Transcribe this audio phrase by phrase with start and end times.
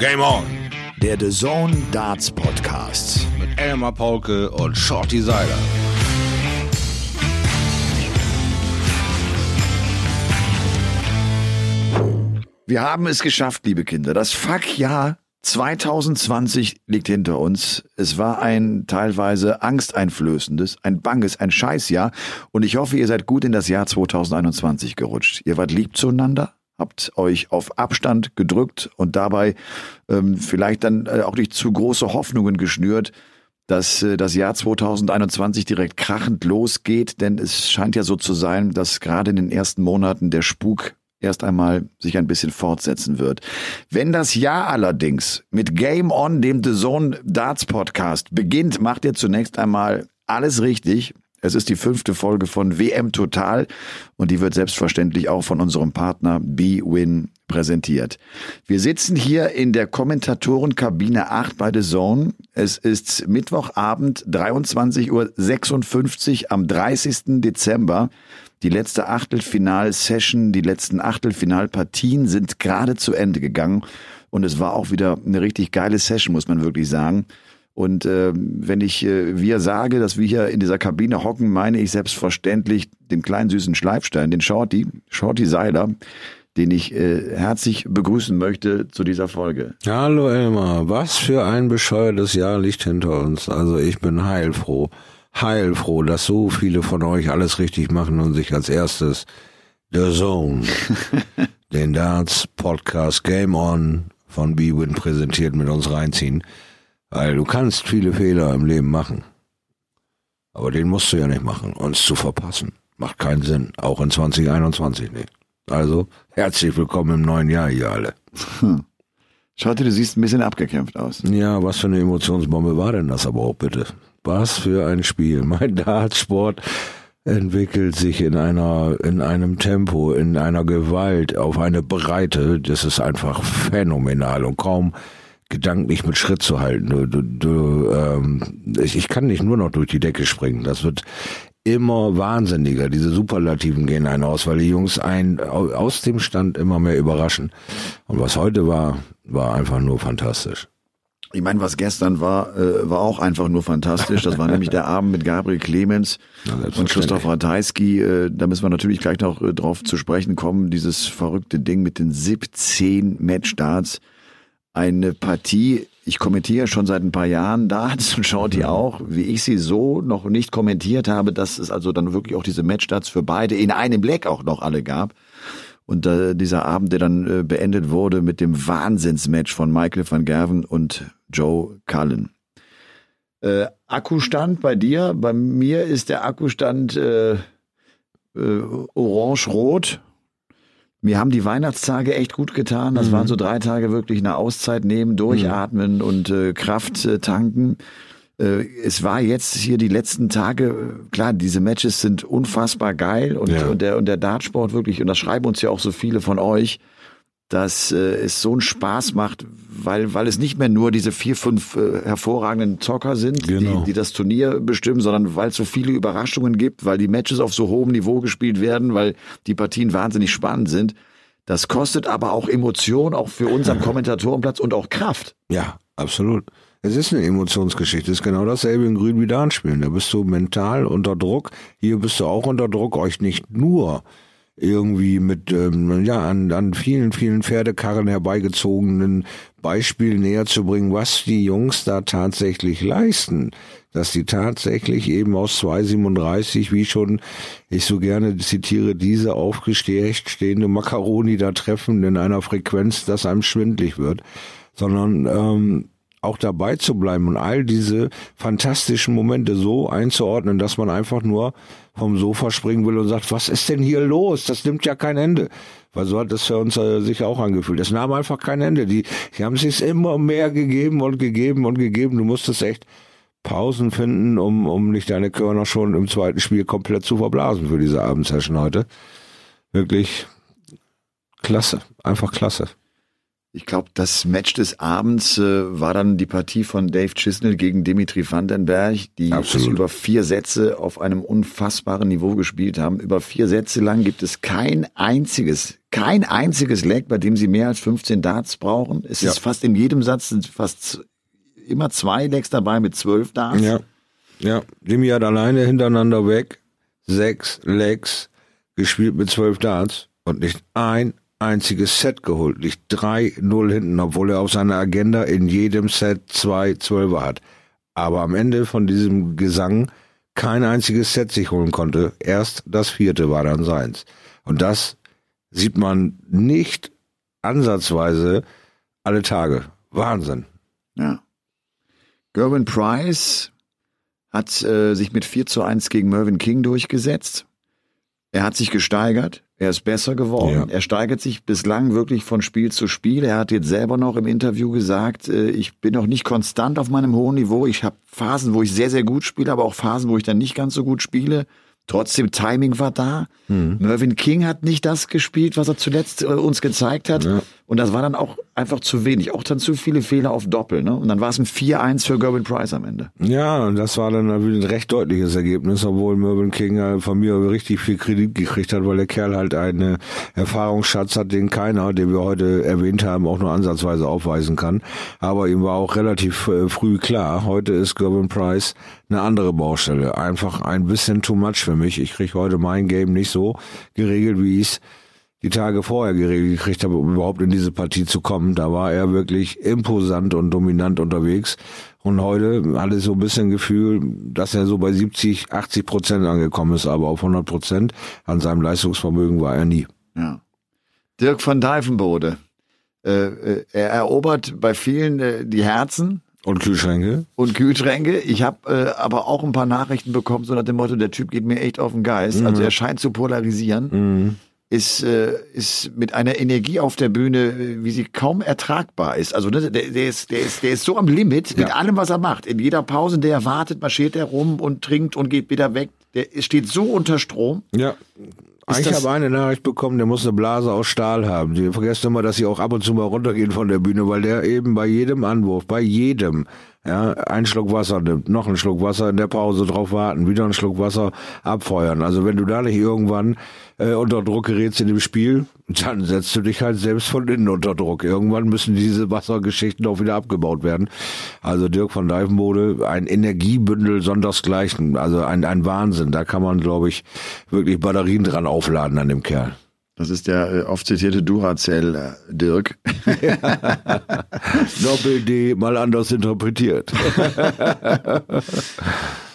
[0.00, 0.46] Game On!
[1.02, 3.26] Der The Zone Darts Podcast.
[3.38, 5.58] Mit Elmar Paulke und Shorty Seiler.
[12.66, 14.14] Wir haben es geschafft, liebe Kinder.
[14.14, 17.84] Das Fuck-Jahr 2020 liegt hinter uns.
[17.96, 22.12] Es war ein teilweise angsteinflößendes, ein banges, ein Scheißjahr.
[22.52, 25.42] Und ich hoffe, ihr seid gut in das Jahr 2021 gerutscht.
[25.44, 29.54] Ihr wart lieb zueinander, habt euch auf Abstand gedrückt und dabei
[30.08, 33.12] ähm, vielleicht dann äh, auch nicht zu große Hoffnungen geschnürt,
[33.68, 38.72] dass äh, das Jahr 2021 direkt krachend losgeht, denn es scheint ja so zu sein,
[38.72, 43.40] dass gerade in den ersten Monaten der Spuk erst einmal sich ein bisschen fortsetzen wird.
[43.90, 49.14] Wenn das Jahr allerdings mit Game On, dem The Zone Darts Podcast, beginnt, macht ihr
[49.14, 51.14] zunächst einmal alles richtig.
[51.42, 53.66] Es ist die fünfte Folge von WM Total
[54.16, 58.18] und die wird selbstverständlich auch von unserem Partner B-Win präsentiert.
[58.66, 62.34] Wir sitzen hier in der Kommentatorenkabine 8 bei The Zone.
[62.52, 67.40] Es ist Mittwochabend 23.56 Uhr am 30.
[67.40, 68.10] Dezember.
[68.62, 73.82] Die letzte Achtelfinal-Session, die letzten Achtelfinalpartien sind gerade zu Ende gegangen.
[74.28, 77.24] Und es war auch wieder eine richtig geile Session, muss man wirklich sagen.
[77.80, 81.80] Und äh, wenn ich äh, wir sage, dass wir hier in dieser Kabine hocken, meine
[81.80, 85.88] ich selbstverständlich den kleinen süßen Schleifstein, den Shorty, Shorty Seiler,
[86.58, 89.76] den ich äh, herzlich begrüßen möchte zu dieser Folge.
[89.86, 93.48] Hallo Elmar, was für ein bescheuertes Jahr liegt hinter uns.
[93.48, 94.90] Also ich bin heilfroh
[95.34, 99.24] heilfroh, dass so viele von euch alles richtig machen und sich als erstes
[99.90, 100.64] The Zone,
[101.72, 106.42] den Darts Podcast Game On von B-Win präsentiert mit uns reinziehen.
[107.10, 109.24] Weil du kannst viele Fehler im Leben machen.
[110.54, 111.72] Aber den musst du ja nicht machen.
[111.72, 112.72] Uns zu verpassen.
[112.98, 113.72] Macht keinen Sinn.
[113.78, 115.30] Auch in 2021 nicht.
[115.68, 118.14] Also, herzlich willkommen im neuen Jahr, ihr alle.
[118.60, 118.84] Hm.
[119.56, 121.22] Schaut du siehst ein bisschen abgekämpft aus.
[121.28, 123.86] Ja, was für eine Emotionsbombe war denn das aber auch bitte?
[124.22, 125.42] Was für ein Spiel.
[125.44, 126.62] Mein Dartsport
[127.24, 132.60] entwickelt sich in einer, in einem Tempo, in einer Gewalt, auf eine Breite.
[132.60, 134.92] Das ist einfach phänomenal und kaum
[135.50, 136.88] gedanklich mit Schritt zu halten.
[136.88, 140.64] Du, du, du, ähm, ich, ich kann nicht nur noch durch die Decke springen.
[140.64, 141.02] Das wird
[141.64, 142.88] immer wahnsinniger.
[142.88, 147.52] Diese Superlativen gehen einen aus, weil die Jungs einen aus dem Stand immer mehr überraschen.
[148.06, 150.68] Und was heute war, war einfach nur fantastisch.
[151.32, 154.22] Ich meine, was gestern war, äh, war auch einfach nur fantastisch.
[154.22, 158.00] Das war nämlich der Abend mit Gabriel Clemens ja, und Christoph Ratajski.
[158.00, 160.70] Äh, da müssen wir natürlich gleich noch äh, drauf zu sprechen kommen.
[160.70, 164.00] Dieses verrückte Ding mit den 17 Matchstarts.
[164.72, 169.22] Eine Partie, ich kommentiere schon seit ein paar Jahren Darts und schaut die auch, wie
[169.22, 173.08] ich sie so noch nicht kommentiert habe, dass es also dann wirklich auch diese Matchstarts
[173.08, 175.14] für beide in einem Black auch noch alle gab.
[175.86, 180.24] Und äh, dieser Abend, der dann äh, beendet wurde mit dem Wahnsinnsmatch von Michael van
[180.24, 182.30] Gerven und Joe Cullen.
[183.40, 187.38] Äh, Akkustand bei dir, bei mir ist der Akkustand äh, äh,
[188.94, 190.00] orange-rot.
[191.02, 192.94] Mir haben die Weihnachtstage echt gut getan.
[192.94, 193.12] Das mhm.
[193.12, 196.02] waren so drei Tage wirklich eine Auszeit nehmen, durchatmen mhm.
[196.02, 197.78] und äh, Kraft äh, tanken.
[198.38, 203.50] Äh, es war jetzt hier die letzten Tage, klar, diese Matches sind unfassbar geil und,
[203.50, 203.66] ja.
[203.66, 206.38] und, der, und der Dartsport wirklich, und das schreiben uns ja auch so viele von
[206.38, 206.80] euch,
[207.50, 211.34] dass äh, es so einen Spaß macht, weil, weil es nicht mehr nur diese vier,
[211.34, 213.80] fünf äh, hervorragenden Zocker sind, genau.
[213.80, 217.40] die, die das Turnier bestimmen, sondern weil es so viele Überraschungen gibt, weil die Matches
[217.40, 219.16] auf so hohem Niveau gespielt werden, weil
[219.48, 220.94] die Partien wahnsinnig spannend sind.
[221.44, 225.34] Das kostet aber auch Emotion, auch für uns am Kommentatorenplatz und auch Kraft.
[225.50, 226.44] Ja, absolut.
[226.82, 228.12] Es ist eine Emotionsgeschichte.
[228.12, 229.80] Es ist genau dasselbe in Grün wie da anspielen.
[229.80, 231.50] Da bist du mental unter Druck.
[231.78, 234.04] Hier bist du auch unter Druck, euch nicht nur
[234.60, 239.24] irgendwie mit ähm, ja an, an vielen vielen Pferdekarren herbeigezogenen
[239.62, 243.50] Beispielen näher zu bringen, was die Jungs da tatsächlich leisten,
[243.92, 247.20] dass die tatsächlich eben aus 2,37, wie schon
[247.68, 253.42] ich so gerne zitiere, diese aufgestärkt stehende Macaroni da treffen in einer Frequenz, dass einem
[253.42, 254.22] schwindlig wird,
[254.74, 255.88] sondern ähm,
[256.22, 261.54] auch dabei zu bleiben und all diese fantastischen Momente so einzuordnen, dass man einfach nur
[262.00, 264.44] vom Sofa springen will und sagt, was ist denn hier los?
[264.44, 265.48] Das nimmt ja kein Ende.
[265.92, 267.78] Weil so hat das für uns äh, sich auch angefühlt.
[267.78, 268.86] Das nahm einfach kein Ende.
[268.86, 269.04] Die,
[269.36, 272.16] die haben sich immer mehr gegeben und gegeben und gegeben.
[272.16, 272.86] Du musstest echt
[273.42, 277.78] Pausen finden, um, um nicht deine Körner schon im zweiten Spiel komplett zu verblasen für
[277.78, 278.86] diese Abendsession heute.
[279.72, 280.26] Wirklich
[281.42, 281.80] klasse.
[282.02, 282.68] Einfach klasse.
[283.52, 287.82] Ich glaube, das Match des Abends äh, war dann die Partie von Dave Chisnell gegen
[287.82, 289.32] Dimitri Vandenberg, die
[289.66, 293.00] über vier Sätze auf einem unfassbaren Niveau gespielt haben.
[293.00, 297.66] Über vier Sätze lang gibt es kein einziges, kein einziges Leg, bei dem sie mehr
[297.66, 299.04] als 15 Darts brauchen.
[299.04, 299.30] Es ja.
[299.30, 301.00] ist fast in jedem Satz sind fast
[301.66, 303.62] immer zwei Legs dabei mit zwölf Darts.
[303.62, 303.80] Ja,
[304.38, 304.62] ja.
[304.80, 306.60] Dimi hat alleine hintereinander weg
[307.06, 308.30] sechs Legs
[308.76, 314.40] gespielt mit zwölf Darts und nicht ein einziges Set geholt, nicht 3-0 hinten, obwohl er
[314.40, 317.40] auf seiner Agenda in jedem Set zwei Zwölfer hat.
[317.94, 319.90] Aber am Ende von diesem Gesang
[320.34, 322.12] kein einziges Set sich holen konnte.
[322.20, 324.04] Erst das vierte war dann seins.
[324.44, 324.96] Und das
[325.50, 326.92] sieht man nicht
[327.42, 328.42] ansatzweise
[329.02, 329.64] alle Tage.
[329.90, 330.44] Wahnsinn.
[330.94, 331.22] Ja.
[332.32, 333.50] Gerwin Price
[334.30, 337.46] hat äh, sich mit 4 zu 1 gegen Mervyn King durchgesetzt.
[338.30, 339.42] Er hat sich gesteigert.
[339.60, 340.54] Er ist besser geworden.
[340.54, 340.74] Ja.
[340.74, 343.24] Er steigert sich bislang wirklich von Spiel zu Spiel.
[343.24, 346.88] Er hat jetzt selber noch im Interview gesagt, äh, ich bin noch nicht konstant auf
[346.88, 347.66] meinem hohen Niveau.
[347.66, 350.38] Ich habe Phasen, wo ich sehr, sehr gut spiele, aber auch Phasen, wo ich dann
[350.38, 351.46] nicht ganz so gut spiele.
[351.86, 353.26] Trotzdem, Timing war da.
[353.48, 353.76] Mhm.
[353.80, 357.24] Mervyn King hat nicht das gespielt, was er zuletzt äh, uns gezeigt hat.
[357.24, 357.42] Ja.
[357.70, 359.32] Und das war dann auch einfach zu wenig.
[359.32, 360.82] Auch dann zu viele Fehler auf Doppel.
[360.82, 360.92] Ne?
[360.92, 363.12] Und dann war es ein 4-1 für Gerwin Price am Ende.
[363.20, 367.36] Ja, und das war dann ein recht deutliches Ergebnis, obwohl Mervyn King äh, von mir
[367.48, 369.98] richtig viel Kredit gekriegt hat, weil der Kerl halt einen
[370.34, 374.82] Erfahrungsschatz hat, den keiner, den wir heute erwähnt haben, auch nur ansatzweise aufweisen kann.
[375.20, 378.74] Aber ihm war auch relativ äh, früh klar, heute ist Gerwin Price
[379.08, 380.18] eine andere Baustelle.
[380.18, 382.00] Einfach ein bisschen too much für mich.
[382.00, 383.54] Ich kriege heute mein Game nicht so
[383.94, 384.80] geregelt, wie ich es
[385.42, 388.54] die Tage vorher geregelt gekriegt habe, um überhaupt in diese Partie zu kommen.
[388.54, 391.56] Da war er wirklich imposant und dominant unterwegs.
[392.02, 396.26] Und heute hatte ich so ein bisschen Gefühl, dass er so bei 70, 80 Prozent
[396.26, 397.92] angekommen ist, aber auf 100 Prozent
[398.24, 399.86] an seinem Leistungsvermögen war er nie.
[400.16, 400.40] Ja.
[401.20, 402.38] Dirk von Deifenbode.
[403.04, 406.22] Äh, äh, er erobert bei vielen äh, die Herzen.
[406.44, 407.26] Und Kühlschränke.
[407.34, 408.18] Und Kühlschränke.
[408.18, 411.30] Ich habe äh, aber auch ein paar Nachrichten bekommen, so nach dem Motto, der Typ
[411.30, 412.40] geht mir echt auf den Geist.
[412.40, 412.46] Mhm.
[412.46, 413.88] Also er scheint zu polarisieren.
[413.90, 414.36] Mhm
[414.70, 419.34] ist, äh, ist mit einer Energie auf der Bühne, wie sie kaum ertragbar ist.
[419.34, 421.74] Also ne, der, der, ist, der, ist, der ist so am Limit mit ja.
[421.74, 422.46] allem, was er macht.
[422.46, 425.90] In jeder Pause, der er wartet, marschiert er rum und trinkt und geht wieder weg.
[426.14, 427.62] Der steht so unter Strom.
[427.74, 427.96] Ja.
[428.78, 431.56] Ich habe eine Nachricht bekommen, der muss eine Blase aus Stahl haben.
[431.56, 434.22] Sie vergessen immer, dass sie auch ab und zu mal runtergehen von der Bühne, weil
[434.22, 436.46] der eben bei jedem Anwurf, bei jedem,
[436.86, 440.44] ja, einen Schluck Wasser nimmt, noch einen Schluck Wasser in der Pause drauf warten, wieder
[440.44, 441.12] einen Schluck Wasser
[441.42, 442.02] abfeuern.
[442.02, 443.36] Also wenn du da nicht irgendwann
[443.76, 447.50] äh, unter Druck gerätst in dem Spiel, dann setzt du dich halt selbst von innen
[447.50, 448.02] unter Druck.
[448.02, 450.88] Irgendwann müssen diese Wassergeschichten auch wieder abgebaut werden.
[451.42, 456.12] Also Dirk von Deifenbode, ein Energiebündel sondersgleichen, also ein, ein Wahnsinn.
[456.12, 457.04] Da kann man, glaube ich,
[457.50, 459.54] wirklich Batterien dran aufladen an dem Kerl.
[460.00, 462.78] Das ist der äh, oft zitierte Duracell äh, Dirk.
[464.82, 466.90] Doppel D mal anders interpretiert.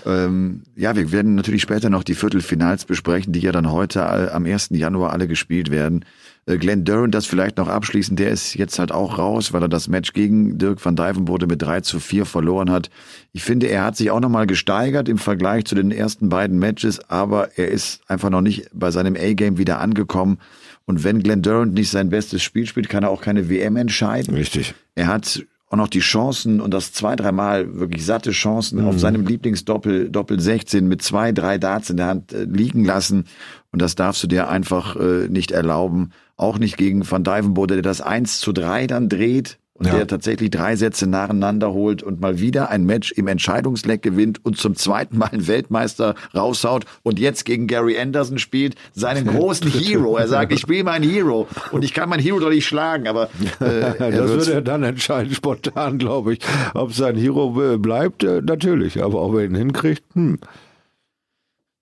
[0.08, 4.32] ähm, ja, wir werden natürlich später noch die Viertelfinals besprechen, die ja dann heute äh,
[4.32, 4.70] am 1.
[4.72, 6.04] Januar alle gespielt werden.
[6.46, 9.70] Äh, Glenn Durant, das vielleicht noch abschließend, der ist jetzt halt auch raus, weil er
[9.70, 12.90] das Match gegen Dirk van Dijvenbode mit 3 zu 4 verloren hat.
[13.34, 17.10] Ich finde, er hat sich auch nochmal gesteigert im Vergleich zu den ersten beiden Matches,
[17.10, 20.40] aber er ist einfach noch nicht bei seinem A-Game wieder angekommen.
[20.86, 24.36] Und wenn Glenn Durant nicht sein bestes Spiel spielt, kann er auch keine WM entscheiden.
[24.36, 24.76] Richtig.
[24.94, 28.88] Er hat auch noch die Chancen und das zwei, dreimal wirklich satte Chancen mhm.
[28.88, 33.26] auf seinem Lieblingsdoppel, Doppel 16 mit zwei, drei Darts in der Hand äh, liegen lassen.
[33.72, 36.12] Und das darfst du dir einfach äh, nicht erlauben.
[36.38, 39.96] Auch nicht gegen Van Dijvenbode, der das 1 zu 3 dann dreht und ja.
[39.96, 44.58] der tatsächlich drei Sätze nacheinander holt und mal wieder ein Match im Entscheidungsleck gewinnt und
[44.58, 50.16] zum zweiten Mal einen Weltmeister raushaut und jetzt gegen Gary Anderson spielt, seinen großen Hero.
[50.16, 53.24] Er sagt, ich spiele mein Hero und ich kann mein Hero doch nicht schlagen, aber
[53.60, 56.40] äh, das würde er dann entscheiden, spontan, glaube ich.
[56.74, 60.40] Ob sein Hero bleibt, äh, natürlich, aber ob er ihn hinkriegt, hm.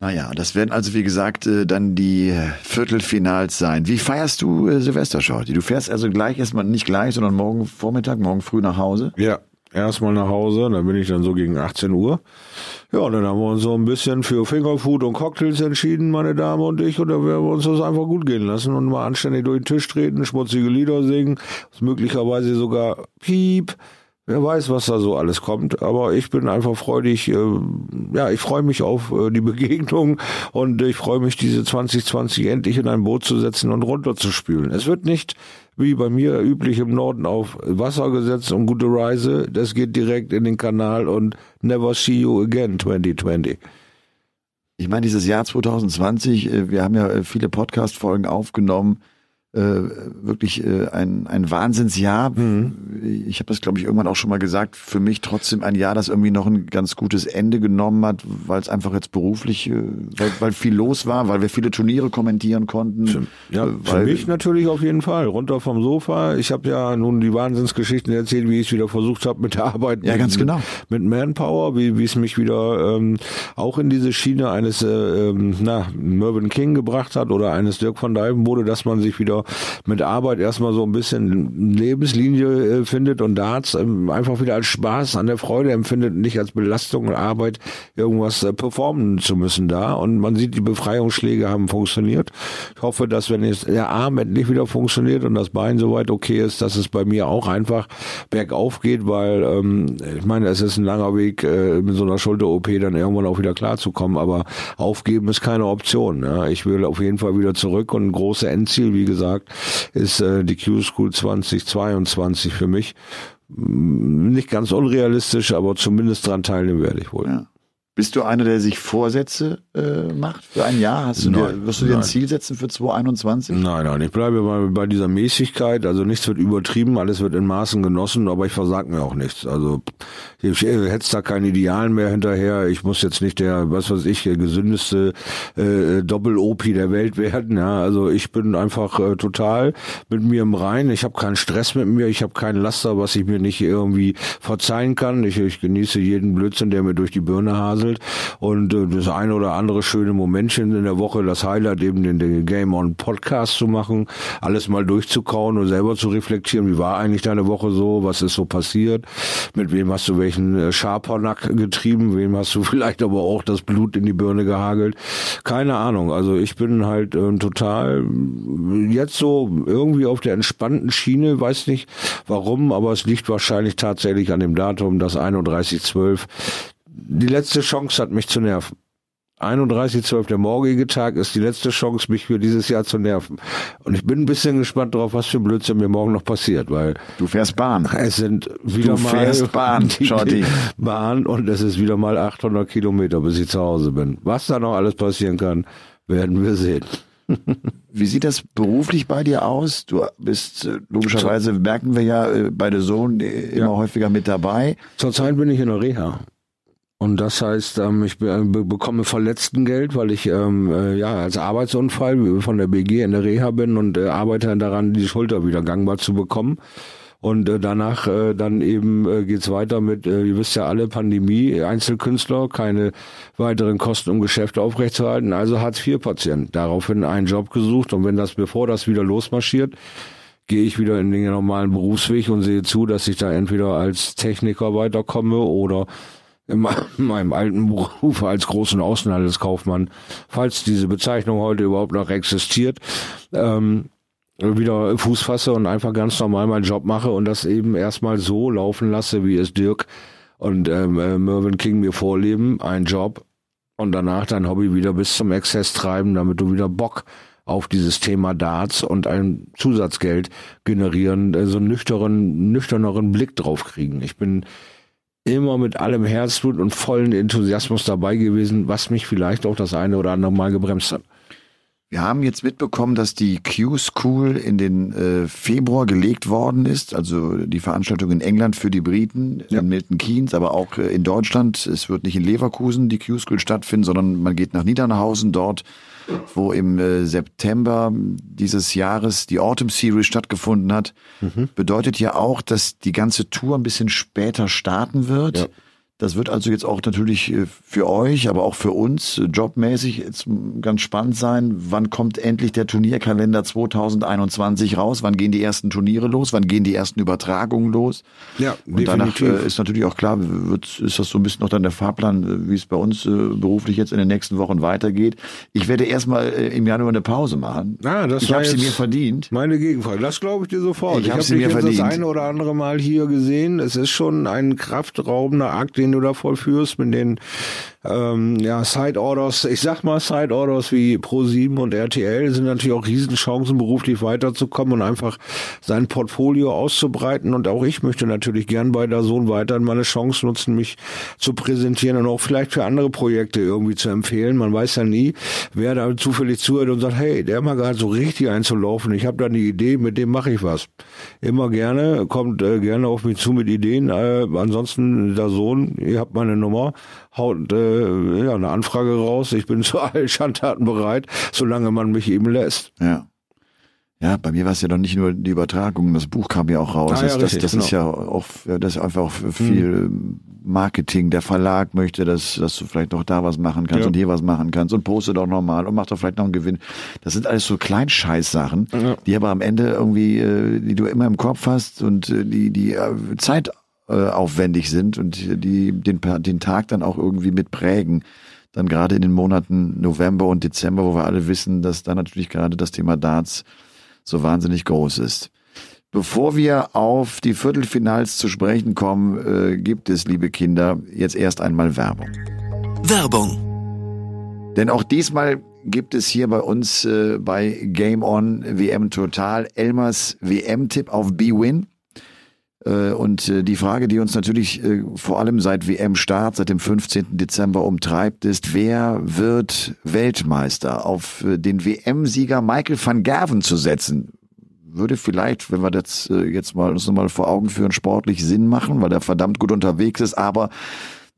[0.03, 3.87] Naja, das werden also, wie gesagt, äh, dann die Viertelfinals sein.
[3.87, 5.53] Wie feierst du äh, Silvester, Shorty?
[5.53, 9.13] Du fährst also gleich erstmal, nicht gleich, sondern morgen Vormittag, morgen früh nach Hause?
[9.15, 9.39] Ja,
[9.71, 12.19] erstmal nach Hause, dann bin ich dann so gegen 18 Uhr.
[12.91, 16.35] Ja, und dann haben wir uns so ein bisschen für Fingerfood und Cocktails entschieden, meine
[16.35, 19.07] Dame und ich, und dann werden wir uns das einfach gut gehen lassen und mal
[19.07, 21.39] anständig durch den Tisch treten, schmutzige Lieder singen,
[21.79, 23.77] möglicherweise sogar Piep,
[24.25, 27.35] Wer weiß, was da so alles kommt, aber ich bin einfach freudig, äh,
[28.13, 30.17] ja, ich freue mich auf äh, die Begegnung
[30.53, 34.71] und ich freue mich, diese 2020 endlich in ein Boot zu setzen und runterzuspülen.
[34.71, 35.35] Es wird nicht
[35.75, 40.31] wie bei mir üblich im Norden auf Wasser gesetzt und gute Reise, das geht direkt
[40.31, 43.57] in den Kanal und never see you again 2020.
[44.77, 48.99] Ich meine, dieses Jahr 2020, äh, wir haben ja äh, viele Podcast-Folgen aufgenommen,
[49.53, 52.31] äh, wirklich äh, ein, ein Wahnsinnsjahr.
[52.31, 53.23] Mhm.
[53.27, 54.75] Ich habe das, glaube ich, irgendwann auch schon mal gesagt.
[54.75, 58.59] Für mich trotzdem ein Jahr, das irgendwie noch ein ganz gutes Ende genommen hat, weil
[58.59, 59.83] es einfach jetzt beruflich, äh,
[60.17, 63.27] weil, weil viel los war, weil wir viele Turniere kommentieren konnten.
[63.51, 65.27] Ja, äh, für mich natürlich auf jeden Fall.
[65.27, 66.35] Runter vom Sofa.
[66.35, 69.65] Ich habe ja nun die Wahnsinnsgeschichten erzählt, wie ich es wieder versucht habe mit der
[69.65, 70.03] Arbeit.
[70.03, 70.61] Ja, ganz mit, genau.
[70.89, 73.17] Mit Manpower, wie wie es mich wieder ähm,
[73.55, 77.99] auch in diese Schiene eines äh, ähm, na, Mervyn King gebracht hat oder eines Dirk
[77.99, 79.42] von Dijvenbode, dass man sich wieder
[79.85, 84.65] mit Arbeit erstmal so ein bisschen Lebenslinie äh, findet und Darts ähm, einfach wieder als
[84.67, 87.59] Spaß an der Freude empfindet, nicht als Belastung und Arbeit
[87.95, 89.93] irgendwas äh, performen zu müssen da.
[89.93, 92.31] Und man sieht, die Befreiungsschläge haben funktioniert.
[92.75, 96.39] Ich hoffe, dass wenn jetzt der Arm endlich wieder funktioniert und das Bein soweit okay
[96.39, 97.87] ist, dass es bei mir auch einfach
[98.29, 102.17] bergauf geht, weil ähm, ich meine, es ist ein langer Weg, äh, mit so einer
[102.17, 104.45] Schulter-OP dann irgendwann auch wieder klarzukommen, aber
[104.77, 106.25] aufgeben ist keine Option.
[106.49, 109.32] Ich will auf jeden Fall wieder zurück und ein großes Endziel, wie gesagt,
[109.93, 112.95] ist äh, die Q-School 2022 für mich.
[113.47, 117.27] Nicht ganz unrealistisch, aber zumindest dran teilnehmen werde ich wohl.
[117.27, 117.47] Ja.
[117.95, 121.05] Bist du einer, der sich Vorsätze äh, macht für ein Jahr?
[121.05, 121.99] Hast du nein, dir, wirst du dir nein.
[121.99, 123.55] ein Ziel setzen für 2021?
[123.55, 125.85] Nein, nein, ich bleibe bei, bei dieser Mäßigkeit.
[125.85, 129.45] Also nichts wird übertrieben, alles wird in Maßen genossen, aber ich versag mir auch nichts.
[129.45, 129.83] Also
[130.41, 132.67] ich hätte da kein Idealen mehr hinterher.
[132.67, 135.13] Ich muss jetzt nicht der, was weiß ich, der gesündeste
[135.55, 137.57] äh, Doppel-OP der Welt werden.
[137.57, 139.73] Ja, also ich bin einfach äh, total
[140.09, 140.89] mit mir im Rein.
[140.89, 144.15] Ich habe keinen Stress mit mir, ich habe keinen Laster, was ich mir nicht irgendwie
[144.39, 145.23] verzeihen kann.
[145.23, 147.99] Ich, ich genieße jeden Blödsinn, der mir durch die Birne haselt gequasselt
[148.39, 152.19] und äh, das eine oder andere schöne Momentchen in der Woche, das Highlight eben den,
[152.19, 154.07] den Game On Podcast zu machen,
[154.41, 158.33] alles mal durchzukauen und selber zu reflektieren, wie war eigentlich deine Woche so, was ist
[158.33, 159.05] so passiert,
[159.55, 163.61] mit wem hast du welchen äh, Schabernack getrieben, wem hast du vielleicht aber auch das
[163.61, 164.95] Blut in die Birne gehagelt,
[165.43, 168.03] keine Ahnung, also ich bin halt äh, total
[168.89, 171.89] jetzt so irgendwie auf der entspannten Schiene, weiß nicht
[172.27, 176.21] warum, aber es liegt wahrscheinlich tatsächlich an dem Datum, das 31.12
[176.95, 178.77] die letzte Chance hat, mich zu nerven.
[179.39, 180.27] 31.12.
[180.27, 183.37] der morgige Tag ist die letzte Chance, mich für dieses Jahr zu nerven.
[183.83, 186.93] Und ich bin ein bisschen gespannt drauf, was für Blödsinn mir morgen noch passiert, weil.
[187.17, 187.89] Du fährst Bahn.
[187.97, 189.09] Es sind wieder du mal.
[189.09, 190.45] Fährst Bahn, die
[190.77, 194.17] Bahn und es ist wieder mal 800 Kilometer, bis ich zu Hause bin.
[194.23, 195.65] Was da noch alles passieren kann,
[196.07, 196.85] werden wir sehen.
[197.91, 199.85] Wie sieht das beruflich bei dir aus?
[199.85, 203.77] Du bist äh, logischerweise, merken wir ja äh, bei der Sohn äh, immer ja.
[203.77, 204.77] häufiger mit dabei.
[204.97, 206.19] Zurzeit bin ich in der Reha.
[207.03, 212.39] Und das heißt, ähm, ich be bekomme Verletztengeld, weil ich ähm, äh, ja als Arbeitsunfall
[212.39, 215.97] von der BG in der Reha bin und äh, arbeite daran, die Schulter wieder gangbar
[215.97, 216.59] zu bekommen.
[217.19, 220.87] Und äh, danach äh, dann eben äh, geht's weiter mit, äh, ihr wisst ja alle,
[220.87, 222.93] Pandemie, Einzelkünstler, keine
[223.35, 225.33] weiteren Kosten, um Geschäfte aufrechtzuerhalten.
[225.33, 226.55] Also Hartz-IV-Patient.
[226.55, 227.91] Daraufhin einen Job gesucht.
[227.91, 229.73] Und wenn das, bevor das wieder losmarschiert,
[230.47, 234.15] gehe ich wieder in den normalen Berufsweg und sehe zu, dass ich da entweder als
[234.15, 235.85] Techniker weiterkomme oder
[236.53, 239.89] in meinem alten Beruf als großen Außenhandelskaufmann,
[240.27, 242.79] falls diese Bezeichnung heute überhaupt noch existiert,
[243.33, 243.89] ähm,
[244.37, 248.49] wieder Fuß fasse und einfach ganz normal meinen Job mache und das eben erstmal so
[248.49, 249.85] laufen lasse, wie es Dirk
[250.37, 253.25] und ähm, äh, Mervyn King mir vorleben, ein Job
[253.77, 257.05] und danach dein Hobby wieder bis zum Exzess treiben, damit du wieder Bock
[257.45, 260.29] auf dieses Thema Darts und ein Zusatzgeld
[260.63, 264.01] generieren, äh, so einen nüchterneren, nüchterneren Blick drauf kriegen.
[264.01, 264.45] Ich bin
[265.25, 269.97] immer mit allem Herzblut und vollen Enthusiasmus dabei gewesen, was mich vielleicht auch das eine
[269.97, 271.01] oder andere Mal gebremst hat.
[271.89, 277.37] Wir haben jetzt mitbekommen, dass die Q-School in den äh, Februar gelegt worden ist, also
[277.37, 279.59] die Veranstaltung in England für die Briten, ja.
[279.59, 281.67] in Milton Keynes, aber auch äh, in Deutschland.
[281.67, 285.31] Es wird nicht in Leverkusen die Q-School stattfinden, sondern man geht nach Niedernhausen.
[285.33, 285.63] Dort
[286.33, 291.49] wo im äh, September dieses Jahres die Autumn Series stattgefunden hat, mhm.
[291.55, 295.37] bedeutet ja auch, dass die ganze Tour ein bisschen später starten wird.
[295.37, 295.47] Ja.
[295.99, 299.99] Das wird also jetzt auch natürlich äh, für euch, aber auch für uns äh, jobmäßig
[299.99, 300.25] jetzt
[300.59, 301.53] ganz spannend sein.
[301.55, 305.03] Wann kommt endlich der Turnierkalender 2021 raus?
[305.03, 306.33] Wann gehen die ersten Turniere los?
[306.33, 308.03] Wann gehen die ersten Übertragungen los?
[308.39, 309.27] Ja, und definitiv.
[309.27, 311.71] danach äh, ist natürlich auch klar, wird, ist das so ein bisschen noch dann der
[311.71, 315.15] Fahrplan, wie es bei uns beruflich jetzt in den nächsten Wochen weitergeht.
[315.51, 317.77] Ich werde erstmal im Januar eine Pause machen.
[317.83, 319.31] Ah, das ich habe sie mir verdient.
[319.31, 320.99] Meine Gegenfrage, das glaube ich dir sofort.
[320.99, 321.79] Ich, ich habe hab sie mir verdient.
[321.79, 323.59] das eine oder andere Mal hier gesehen.
[323.59, 327.19] Es ist schon ein kraftraubender Akt, den du da vollführst, mit den
[327.85, 332.75] ähm, ja, Side Orders, ich sag mal Side Orders wie Pro7 und RTL sind natürlich
[332.77, 335.17] auch Riesenchancen, beruflich weiterzukommen und einfach
[335.61, 337.33] sein Portfolio auszubreiten.
[337.33, 340.77] Und auch ich möchte natürlich gern bei der Sohn weiterhin meine Chance nutzen, mich
[341.17, 344.37] zu präsentieren und auch vielleicht für andere Projekte irgendwie zu empfehlen.
[344.37, 345.13] Man weiß ja nie,
[345.53, 348.93] wer da zufällig zuhört und sagt, hey, der mag halt so richtig einzulaufen.
[348.93, 350.67] Ich habe da eine Idee, mit dem mache ich was.
[351.19, 353.89] Immer gerne, kommt äh, gerne auf mich zu mit Ideen.
[353.89, 356.73] Äh, ansonsten der Sohn, ihr habt meine Nummer,
[357.15, 359.33] haut äh, ja, eine Anfrage raus.
[359.33, 362.73] Ich bin zu allen Schandtaten bereit, solange man mich eben lässt.
[362.79, 363.07] Ja.
[364.03, 366.59] Ja, bei mir war es ja doch nicht nur die Übertragung, das Buch kam ja
[366.59, 366.91] auch raus.
[366.95, 367.63] Ah, ja, das, richtig, das, das genau.
[367.63, 368.25] ist ja auch,
[368.59, 370.19] das ist einfach auch viel hm.
[370.43, 371.09] Marketing.
[371.09, 373.87] Der Verlag möchte, dass, dass du vielleicht noch da was machen kannst ja.
[373.87, 376.33] und hier was machen kannst und poste doch nochmal und mach doch vielleicht noch einen
[376.33, 376.59] Gewinn.
[377.01, 378.97] Das sind alles so Kleinscheißsachen, ja.
[379.05, 382.51] die aber am Ende irgendwie, äh, die du immer im Kopf hast und äh, die,
[382.51, 382.77] die
[383.87, 388.03] äh, aufwendig sind und die den, den Tag dann auch irgendwie mit prägen.
[388.51, 392.29] Dann gerade in den Monaten November und Dezember, wo wir alle wissen, dass da natürlich
[392.29, 393.43] gerade das Thema Darts
[394.03, 395.31] so wahnsinnig groß ist.
[395.91, 401.39] Bevor wir auf die Viertelfinals zu sprechen kommen, äh, gibt es, liebe Kinder, jetzt erst
[401.39, 402.09] einmal Werbung.
[402.83, 404.53] Werbung.
[404.55, 410.17] Denn auch diesmal gibt es hier bei uns äh, bei Game On WM Total Elmers
[410.21, 411.67] WM-Tipp auf B-Win.
[412.65, 416.59] Äh, und äh, die Frage, die uns natürlich äh, vor allem seit WM-Start, seit dem
[416.59, 417.07] 15.
[417.11, 420.85] Dezember umtreibt, ist, wer wird Weltmeister?
[420.85, 424.13] Auf den WM-Sieger Michael van Gerven zu setzen,
[424.65, 428.81] würde vielleicht, wenn wir das jetzt mal uns nochmal vor Augen führen, sportlich Sinn machen,
[428.81, 430.49] weil er verdammt gut unterwegs ist, aber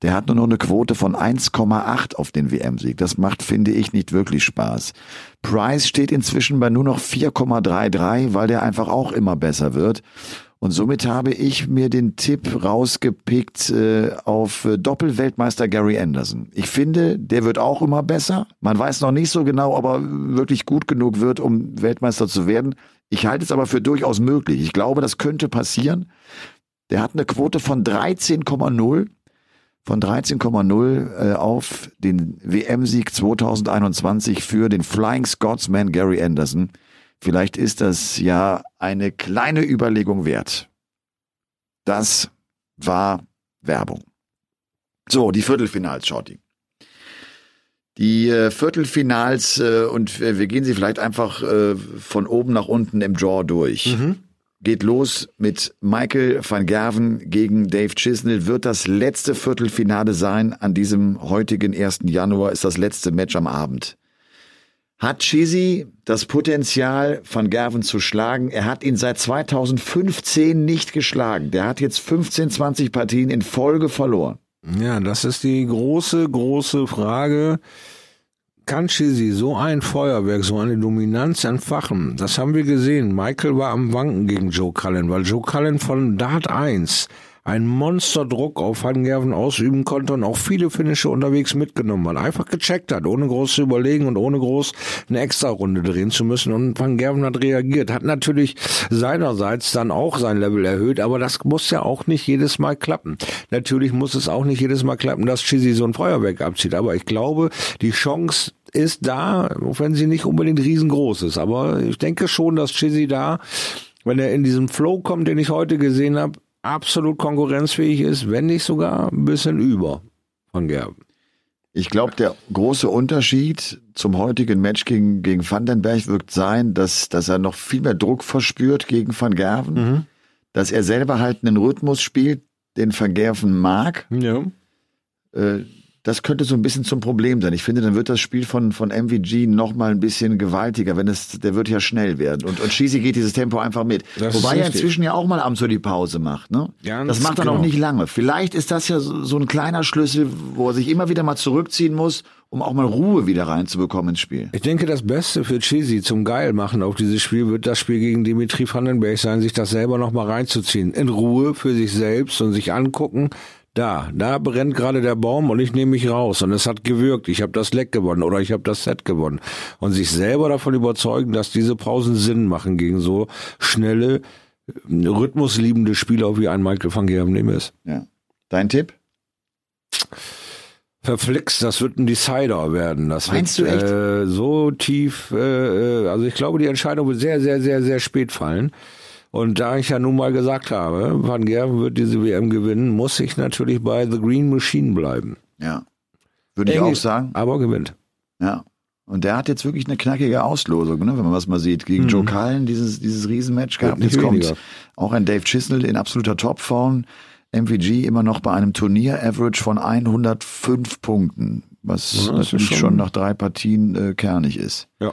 [0.02, 2.98] der hat nur noch eine Quote von 1,8 auf den WM-Sieg.
[2.98, 4.92] Das macht, finde ich, nicht wirklich Spaß.
[5.42, 10.04] Price steht inzwischen bei nur noch 4,33, weil der einfach auch immer besser wird.
[10.66, 16.48] Und somit habe ich mir den Tipp rausgepickt äh, auf äh, Doppelweltmeister Gary Anderson.
[16.54, 18.48] Ich finde, der wird auch immer besser.
[18.62, 22.48] Man weiß noch nicht so genau, ob er wirklich gut genug wird, um Weltmeister zu
[22.48, 22.74] werden.
[23.10, 24.60] Ich halte es aber für durchaus möglich.
[24.60, 26.10] Ich glaube, das könnte passieren.
[26.90, 29.06] Der hat eine Quote von 13,0
[29.84, 36.72] von 13,0 äh, auf den WM-Sieg 2021 für den Flying Scotsman Gary Anderson.
[37.26, 40.70] Vielleicht ist das ja eine kleine Überlegung wert.
[41.84, 42.30] Das
[42.78, 43.24] war
[43.64, 44.04] Werbung.
[45.10, 46.38] So, die Viertelfinals, Shorty.
[47.98, 53.02] Die äh, Viertelfinals, äh, und wir gehen sie vielleicht einfach äh, von oben nach unten
[53.02, 53.98] im Draw durch.
[53.98, 54.18] Mhm.
[54.62, 58.46] Geht los mit Michael van Gerven gegen Dave Chisnell.
[58.46, 62.02] Wird das letzte Viertelfinale sein an diesem heutigen 1.
[62.04, 63.98] Januar, ist das letzte Match am Abend.
[64.98, 68.50] Hat Chizzy das Potenzial, Van Gerven zu schlagen?
[68.50, 71.52] Er hat ihn seit 2015 nicht geschlagen.
[71.52, 74.40] Der hat jetzt 15, 20 Partien in Folge verloren.
[74.80, 77.60] Ja, das ist die große, große Frage.
[78.66, 82.16] Kann Chizzy so ein Feuerwerk, so eine Dominanz entfachen?
[82.18, 83.14] Das haben wir gesehen.
[83.14, 87.08] Michael war am Wanken gegen Joe Cullen, weil Joe Cullen von Dart 1
[87.46, 92.18] einen Monsterdruck auf Van Gerven ausüben konnte und auch viele Finnische unterwegs mitgenommen hat.
[92.18, 94.72] Einfach gecheckt hat, ohne groß zu überlegen und ohne groß
[95.10, 96.54] eine extra Runde drehen zu müssen.
[96.54, 98.56] Und Van Gerven hat reagiert, hat natürlich
[98.90, 103.20] seinerseits dann auch sein Level erhöht, aber das muss ja auch nicht jedes Mal klappen.
[103.52, 106.96] Natürlich muss es auch nicht jedes Mal klappen, dass Chizzy so ein Feuerwerk abzieht, aber
[106.96, 111.38] ich glaube, die Chance ist da, auch wenn sie nicht unbedingt riesengroß ist.
[111.38, 113.40] Aber ich denke schon, dass Chizzy da,
[114.04, 118.48] wenn er in diesen Flow kommt, den ich heute gesehen habe, absolut konkurrenzfähig ist, wenn
[118.48, 120.02] nicht sogar ein bisschen über
[120.52, 120.98] von Gerben.
[121.74, 127.28] Ich glaube, der große Unterschied zum heutigen Match gegen, gegen Vandenberg wird sein, dass, dass
[127.28, 130.06] er noch viel mehr Druck verspürt gegen Van Gerven, mhm.
[130.54, 132.44] dass er selber halt einen Rhythmus spielt,
[132.78, 134.08] den Van Gerven mag.
[134.10, 134.44] Ja.
[135.34, 135.66] Äh,
[136.06, 137.52] das könnte so ein bisschen zum Problem sein.
[137.52, 141.08] Ich finde, dann wird das Spiel von, von MVG noch mal ein bisschen gewaltiger, wenn
[141.08, 142.48] es, der wird ja schnell werden.
[142.48, 144.04] Und, und Shisi geht dieses Tempo einfach mit.
[144.20, 146.70] Das Wobei er inzwischen ja auch mal abends so die Pause macht, ne?
[146.84, 147.58] Ganz das macht er genau.
[147.58, 148.06] auch nicht lange.
[148.06, 151.38] Vielleicht ist das ja so, so ein kleiner Schlüssel, wo er sich immer wieder mal
[151.38, 154.50] zurückziehen muss, um auch mal Ruhe wieder reinzubekommen ins Spiel.
[154.52, 158.24] Ich denke, das Beste für Chisi zum Geilmachen auf dieses Spiel wird das Spiel gegen
[158.24, 160.94] Dimitri Vandenberg sein, sich das selber noch mal reinzuziehen.
[160.94, 163.32] In Ruhe für sich selbst und sich angucken,
[163.76, 167.28] da, da brennt gerade der Baum und ich nehme mich raus und es hat gewirkt.
[167.28, 169.42] Ich habe das Leck gewonnen oder ich habe das Set gewonnen.
[169.80, 173.28] Und sich selber davon überzeugen, dass diese Pausen Sinn machen gegen so
[173.60, 174.22] schnelle,
[174.90, 177.74] rhythmusliebende Spieler wie ein Michael van Gerben ist.
[177.84, 178.08] Ja.
[178.48, 178.94] Dein Tipp?
[181.04, 183.10] Verflixt, das wird ein Decider werden.
[183.10, 183.92] Das Meinst wird, du echt?
[183.92, 188.00] Äh, so tief, äh, äh, also ich glaube, die Entscheidung wird sehr, sehr, sehr, sehr
[188.00, 188.72] spät fallen.
[189.36, 193.20] Und da ich ja nun mal gesagt habe, Van Gerven wird diese WM gewinnen, muss
[193.20, 195.36] ich natürlich bei The Green Machine bleiben.
[195.60, 195.84] Ja.
[196.56, 197.32] Würde ich auch sagen.
[197.34, 197.96] Aber gewinnt.
[198.40, 198.64] Ja.
[199.06, 201.86] Und der hat jetzt wirklich eine knackige Auslosung, ne, wenn man was mal sieht.
[201.86, 202.10] Gegen mhm.
[202.10, 204.02] Joe Cullen dieses, dieses Riesenmatch gehabt.
[204.02, 204.54] Jetzt kommt
[204.96, 207.04] auch ein Dave Chisnell in absoluter Topform.
[207.52, 213.10] MVG immer noch bei einem Turnier-Average von 105 Punkten, was ja, natürlich schon, schon, nach
[213.10, 214.88] drei Partien äh, kernig ist.
[215.02, 215.12] Ja.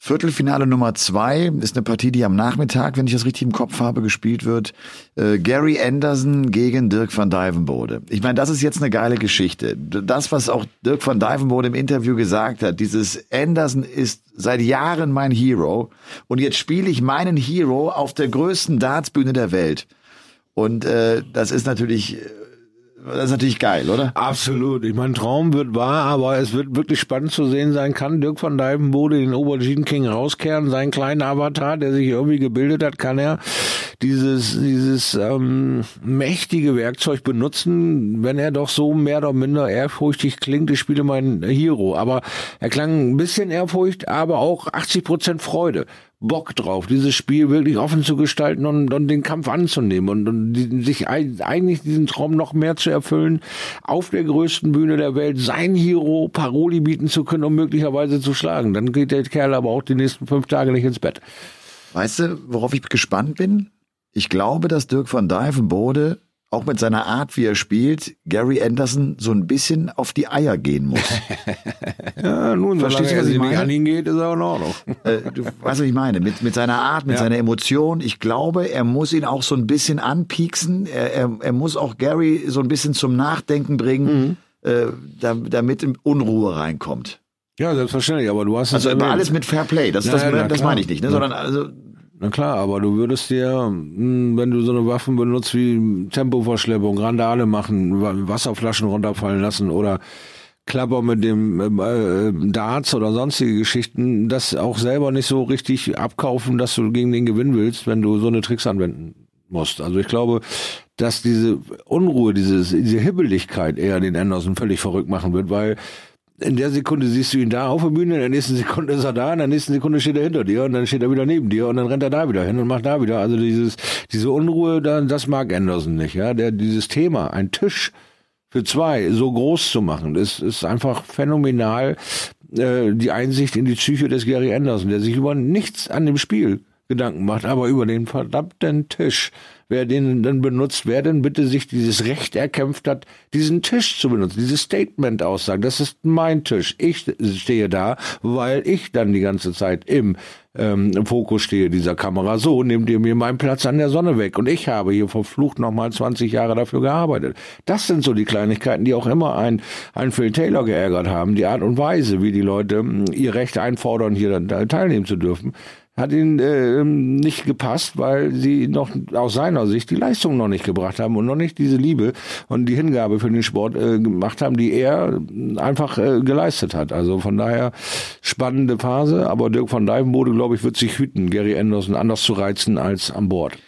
[0.00, 3.80] Viertelfinale Nummer zwei ist eine Partie, die am Nachmittag, wenn ich das richtig im Kopf
[3.80, 4.72] habe, gespielt wird.
[5.16, 8.02] Äh, Gary Anderson gegen Dirk van Dijvenbode.
[8.08, 9.76] Ich meine, das ist jetzt eine geile Geschichte.
[9.76, 15.10] Das, was auch Dirk van Dijvenbode im Interview gesagt hat, dieses Anderson ist seit Jahren
[15.10, 15.90] mein Hero
[16.28, 19.88] und jetzt spiele ich meinen Hero auf der größten Dartsbühne der Welt.
[20.54, 22.18] Und äh, das ist natürlich
[23.04, 24.12] das ist natürlich geil, oder?
[24.14, 24.84] Absolut.
[24.84, 27.94] Ich meine, Traum wird wahr, aber es wird wirklich spannend zu sehen sein.
[27.94, 32.82] Kann Dirk von Dijvenbode den Aubergine King rauskehren, seinen kleinen Avatar, der sich irgendwie gebildet
[32.82, 33.38] hat, kann er
[34.02, 40.70] dieses, dieses ähm, mächtige Werkzeug benutzen, wenn er doch so mehr oder minder ehrfurchtig klingt.
[40.70, 41.96] Ich spiele mein Hero.
[41.96, 42.22] Aber
[42.60, 45.86] er klang ein bisschen Ehrfurcht, aber auch 80 Prozent Freude.
[46.20, 50.52] Bock drauf, dieses Spiel wirklich offen zu gestalten und, und den Kampf anzunehmen und, und
[50.52, 53.40] die, sich eigentlich diesen Traum noch mehr zu erfüllen,
[53.84, 58.34] auf der größten Bühne der Welt sein Hero Paroli bieten zu können, um möglicherweise zu
[58.34, 58.74] schlagen.
[58.74, 61.20] Dann geht der Kerl aber auch die nächsten fünf Tage nicht ins Bett.
[61.92, 63.70] Weißt du, worauf ich gespannt bin?
[64.18, 66.18] Ich glaube, dass Dirk van Dijvenbode
[66.50, 70.58] auch mit seiner Art, wie er spielt, Gary Anderson so ein bisschen auf die Eier
[70.58, 70.98] gehen muss.
[72.20, 73.60] ja, nun, verstehst du, was ich meine?
[73.60, 74.74] An ihn geht, ist er auch noch.
[75.04, 76.18] Äh, du weißt, was ich meine?
[76.18, 77.22] Mit, mit seiner Art, mit ja.
[77.22, 78.00] seiner Emotion.
[78.00, 80.86] Ich glaube, er muss ihn auch so ein bisschen anpieksen.
[80.86, 84.68] Er, er, er muss auch Gary so ein bisschen zum Nachdenken bringen, mhm.
[84.68, 84.86] äh,
[85.20, 87.20] damit Unruhe reinkommt.
[87.60, 90.48] Ja, selbstverständlich, aber du hast Also immer alles mit Fair Play, das, ja, das, das,
[90.48, 91.10] das meine ich nicht, ne?
[91.10, 91.68] sondern also
[92.20, 96.98] na klar, aber du würdest dir, hm, wenn du so eine Waffen benutzt wie Tempoverschleppung,
[96.98, 100.00] Randale machen, Wasserflaschen runterfallen lassen oder
[100.66, 106.58] Klapper mit dem äh, Darts oder sonstige Geschichten, das auch selber nicht so richtig abkaufen,
[106.58, 109.80] dass du gegen den gewinnen willst, wenn du so eine Tricks anwenden musst.
[109.80, 110.40] Also ich glaube,
[110.96, 115.76] dass diese Unruhe, dieses, diese Hibbeligkeit eher den Anderson völlig verrückt machen wird, weil
[116.40, 119.04] in der Sekunde siehst du ihn da auf der Bühne, in der nächsten Sekunde ist
[119.04, 121.26] er da, in der nächsten Sekunde steht er hinter dir und dann steht er wieder
[121.26, 123.18] neben dir und dann rennt er da wieder hin und macht da wieder.
[123.18, 123.76] Also dieses,
[124.12, 126.34] diese Unruhe, das mag Anderson nicht, ja.
[126.34, 127.92] Der, dieses Thema, ein Tisch
[128.50, 131.96] für zwei so groß zu machen, ist, ist einfach phänomenal,
[132.56, 136.18] äh, die Einsicht in die Psyche des Gary Anderson, der sich über nichts an dem
[136.18, 139.30] Spiel Gedanken macht, aber über den verdammten Tisch
[139.68, 144.08] wer den dann benutzt, wer denn bitte sich dieses Recht erkämpft hat, diesen Tisch zu
[144.08, 145.62] benutzen, dieses Statement aussagen.
[145.62, 146.74] Das ist mein Tisch.
[146.78, 147.04] Ich
[147.36, 150.16] stehe da, weil ich dann die ganze Zeit im,
[150.56, 152.38] ähm, im Fokus stehe dieser Kamera.
[152.38, 154.38] So nehmt ihr mir meinen Platz an der Sonne weg.
[154.38, 157.36] Und ich habe hier verflucht nochmal 20 Jahre dafür gearbeitet.
[157.66, 159.60] Das sind so die Kleinigkeiten, die auch immer ein,
[159.92, 161.34] ein Phil Taylor geärgert haben.
[161.34, 165.16] Die Art und Weise, wie die Leute hm, ihr Recht einfordern, hier dann teilnehmen zu
[165.16, 165.52] dürfen
[165.98, 170.64] hat ihn äh, nicht gepasst, weil sie noch aus seiner Sicht die Leistung noch nicht
[170.64, 172.12] gebracht haben und noch nicht diese Liebe
[172.48, 175.20] und die Hingabe für den Sport äh, gemacht haben, die er
[175.56, 176.92] einfach äh, geleistet hat.
[176.92, 177.72] Also von daher
[178.20, 182.32] spannende Phase, aber Dirk von Dijvenbode, glaube ich, wird sich hüten, Gary Anderson anders zu
[182.32, 183.58] reizen als an Bord.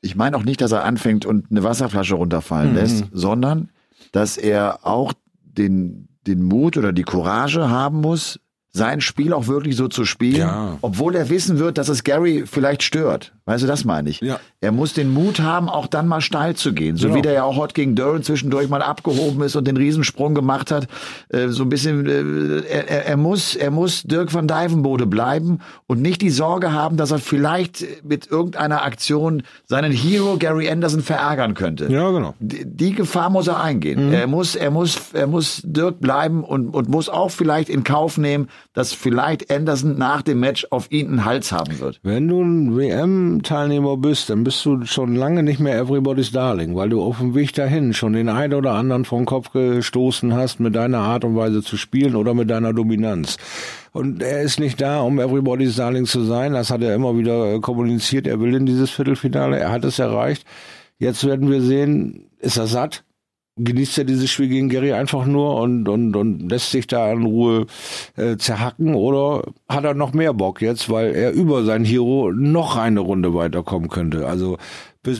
[0.00, 2.76] Ich meine auch nicht, dass er anfängt und eine Wasserflasche runterfallen mhm.
[2.76, 3.70] lässt, sondern
[4.12, 5.12] dass er auch
[5.42, 8.38] den, den Mut oder die Courage haben muss,
[8.76, 10.78] sein Spiel auch wirklich so zu spielen, ja.
[10.82, 13.32] obwohl er wissen wird, dass es Gary vielleicht stört.
[13.46, 14.20] Weißt du, das meine ich.
[14.20, 14.40] Ja.
[14.60, 16.96] Er muss den Mut haben, auch dann mal steil zu gehen.
[16.96, 17.18] So genau.
[17.18, 20.72] wie der ja auch heute gegen Duran zwischendurch mal abgehoben ist und den Riesensprung gemacht
[20.72, 20.88] hat.
[21.28, 26.02] Äh, so ein bisschen, äh, er, er, muss, er muss Dirk van Dijvenbode bleiben und
[26.02, 31.54] nicht die Sorge haben, dass er vielleicht mit irgendeiner Aktion seinen Hero Gary Anderson verärgern
[31.54, 31.86] könnte.
[31.86, 32.34] Ja, genau.
[32.40, 34.08] Die, die Gefahr muss er eingehen.
[34.08, 34.12] Mhm.
[34.12, 38.18] Er muss, er muss, er muss Dirk bleiben und, und muss auch vielleicht in Kauf
[38.18, 42.00] nehmen, dass vielleicht Anderson nach dem Match auf ihn einen Hals haben wird.
[42.02, 42.74] Wenn du ein
[43.36, 47.34] WM-Teilnehmer bist, dann bist du schon lange nicht mehr Everybody's Darling, weil du auf dem
[47.34, 51.36] Weg dahin schon den einen oder anderen vom Kopf gestoßen hast mit deiner Art und
[51.36, 53.36] Weise zu spielen oder mit deiner Dominanz.
[53.92, 56.52] Und er ist nicht da, um Everybody's Darling zu sein.
[56.52, 58.26] Das hat er immer wieder kommuniziert.
[58.26, 59.58] Er will in dieses Viertelfinale.
[59.58, 60.46] Er hat es erreicht.
[60.98, 63.04] Jetzt werden wir sehen, ist er satt?
[63.56, 67.24] Genießt er dieses Spiel gegen Gary einfach nur und, und, und lässt sich da in
[67.24, 67.66] Ruhe
[68.16, 72.76] äh, zerhacken oder hat er noch mehr Bock jetzt, weil er über sein Hero noch
[72.76, 74.26] eine Runde weiterkommen könnte.
[74.26, 74.58] Also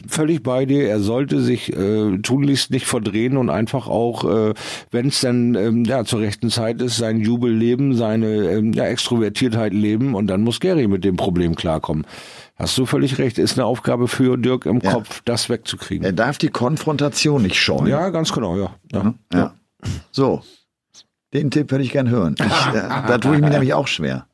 [0.09, 4.55] völlig bei dir, er sollte sich äh, tunlichst nicht verdrehen und einfach auch, äh,
[4.91, 8.85] wenn es dann ähm, ja, zur rechten Zeit ist, sein Jubel leben, seine ähm, ja,
[8.85, 12.05] Extrovertiertheit leben und dann muss Gary mit dem Problem klarkommen.
[12.57, 13.39] Hast du völlig recht.
[13.39, 14.95] Ist eine Aufgabe für Dirk im ja.
[14.95, 16.05] Kopf, das wegzukriegen.
[16.05, 17.87] Er darf die Konfrontation nicht scheuen.
[17.87, 18.75] Ja, ganz genau, ja.
[18.93, 19.03] ja.
[19.03, 19.19] Mhm.
[19.33, 19.55] ja.
[20.11, 20.43] So,
[21.35, 22.35] den Tipp würde ich gern hören.
[22.39, 24.27] Ich, da, da tue ich mir nämlich auch schwer.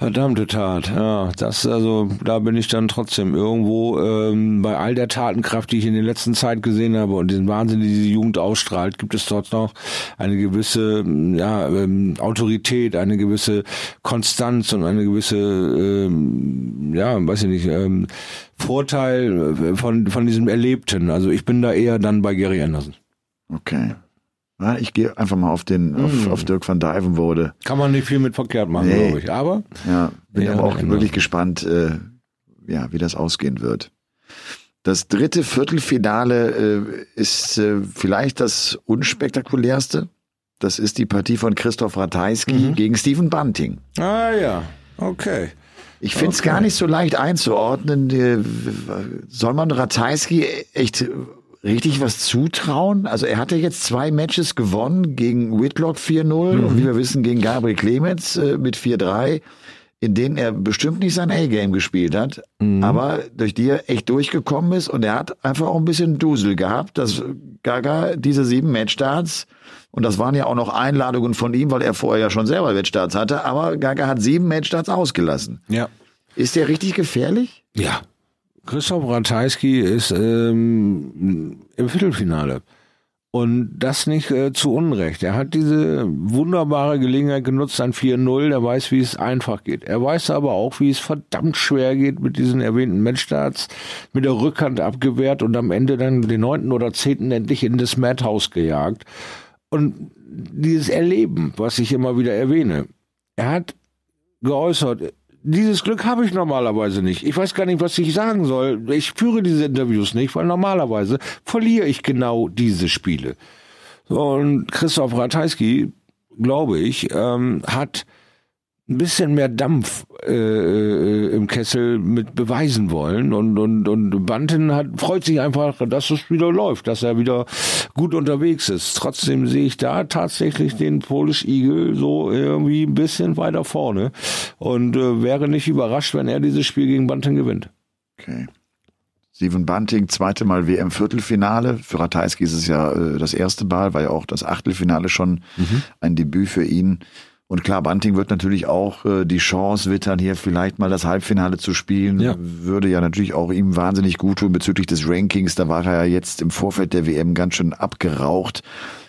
[0.00, 1.30] Verdammte Tat, ja.
[1.36, 5.84] Das also, da bin ich dann trotzdem irgendwo ähm, bei all der Tatenkraft, die ich
[5.84, 9.26] in der letzten Zeit gesehen habe und den Wahnsinn, die diese Jugend ausstrahlt, gibt es
[9.26, 9.74] dort noch
[10.16, 11.04] eine gewisse
[11.36, 13.62] ja, ähm, Autorität, eine gewisse
[14.00, 18.06] Konstanz und eine gewisse ähm, ja, weiß ich nicht, ähm,
[18.56, 21.10] Vorteil äh, von von diesem Erlebten.
[21.10, 22.94] Also ich bin da eher dann bei Gary Anderson.
[23.52, 23.90] Okay.
[24.60, 26.04] Ja, ich gehe einfach mal auf den, mm.
[26.04, 27.54] auf, auf Dirk van Dijvenbode.
[27.64, 29.08] Kann man nicht viel mit verkehrt machen, nee.
[29.08, 29.32] glaube ich.
[29.32, 30.92] Aber ja, bin ja, aber auch genau.
[30.92, 31.98] wirklich gespannt, äh,
[32.66, 33.90] ja, wie das ausgehen wird.
[34.82, 40.08] Das dritte Viertelfinale äh, ist äh, vielleicht das unspektakulärste.
[40.58, 42.74] Das ist die Partie von Christoph Ratajski mhm.
[42.74, 43.78] gegen Stephen Bunting.
[43.98, 44.62] Ah ja,
[44.98, 45.50] okay.
[46.00, 46.48] Ich finde es okay.
[46.48, 48.10] gar nicht so leicht einzuordnen.
[48.10, 48.38] Äh,
[49.28, 51.06] soll man Ratajski echt
[51.62, 53.06] richtig was zutrauen?
[53.06, 56.64] Also er hatte jetzt zwei Matches gewonnen gegen Whitlock 4-0 mhm.
[56.64, 59.42] und wie wir wissen gegen Gabriel Clemens äh, mit 4-3,
[60.00, 62.82] in denen er bestimmt nicht sein A-Game gespielt hat, mhm.
[62.82, 66.56] aber durch die er echt durchgekommen ist und er hat einfach auch ein bisschen Dusel
[66.56, 67.22] gehabt, dass
[67.62, 69.46] Gaga diese sieben Matchstarts
[69.90, 72.72] und das waren ja auch noch Einladungen von ihm, weil er vorher ja schon selber
[72.72, 75.60] Matchstarts hatte, aber Gaga hat sieben Matchstarts ausgelassen.
[75.68, 75.88] Ja.
[76.36, 77.64] Ist der richtig gefährlich?
[77.74, 78.00] Ja,
[78.66, 82.62] Christoph Ratajski ist ähm, im Viertelfinale.
[83.32, 85.22] Und das nicht äh, zu Unrecht.
[85.22, 88.50] Er hat diese wunderbare Gelegenheit genutzt an 4-0.
[88.50, 89.84] Er weiß, wie es einfach geht.
[89.84, 93.68] Er weiß aber auch, wie es verdammt schwer geht mit diesen erwähnten Matchstarts,
[94.12, 97.96] mit der Rückhand abgewehrt und am Ende dann den neunten oder zehnten endlich in das
[97.96, 99.04] Madhouse gejagt.
[99.68, 102.86] Und dieses Erleben, was ich immer wieder erwähne,
[103.36, 103.76] er hat
[104.42, 107.24] geäußert, dieses Glück habe ich normalerweise nicht.
[107.24, 108.90] Ich weiß gar nicht, was ich sagen soll.
[108.90, 113.36] Ich führe diese Interviews nicht, weil normalerweise verliere ich genau diese Spiele.
[114.08, 115.92] Und Christoph Ratajski,
[116.38, 118.04] glaube ich, ähm, hat
[118.90, 124.74] ein bisschen mehr Dampf äh, äh, im Kessel mit beweisen wollen und und und Banten
[124.74, 127.46] hat freut sich einfach, dass es wieder läuft, dass er wieder
[127.94, 128.94] gut unterwegs ist.
[128.96, 134.10] Trotzdem sehe ich da tatsächlich den Polish Eagle so irgendwie ein bisschen weiter vorne
[134.58, 137.70] und äh, wäre nicht überrascht, wenn er dieses Spiel gegen Banten gewinnt.
[138.18, 138.46] Okay.
[139.32, 141.78] Steven Bunting, zweite Mal WM-Viertelfinale.
[141.78, 145.42] Für Ratajski ist es ja äh, das erste Mal, war ja auch das Achtelfinale schon
[145.56, 145.82] mhm.
[146.00, 146.98] ein Debüt für ihn.
[147.50, 151.56] Und klar, Bunting wird natürlich auch äh, die Chance wittern, hier vielleicht mal das Halbfinale
[151.56, 152.20] zu spielen.
[152.20, 152.36] Ja.
[152.38, 155.56] Würde ja natürlich auch ihm wahnsinnig gut tun bezüglich des Rankings.
[155.56, 158.62] Da war er ja jetzt im Vorfeld der WM ganz schön abgeraucht.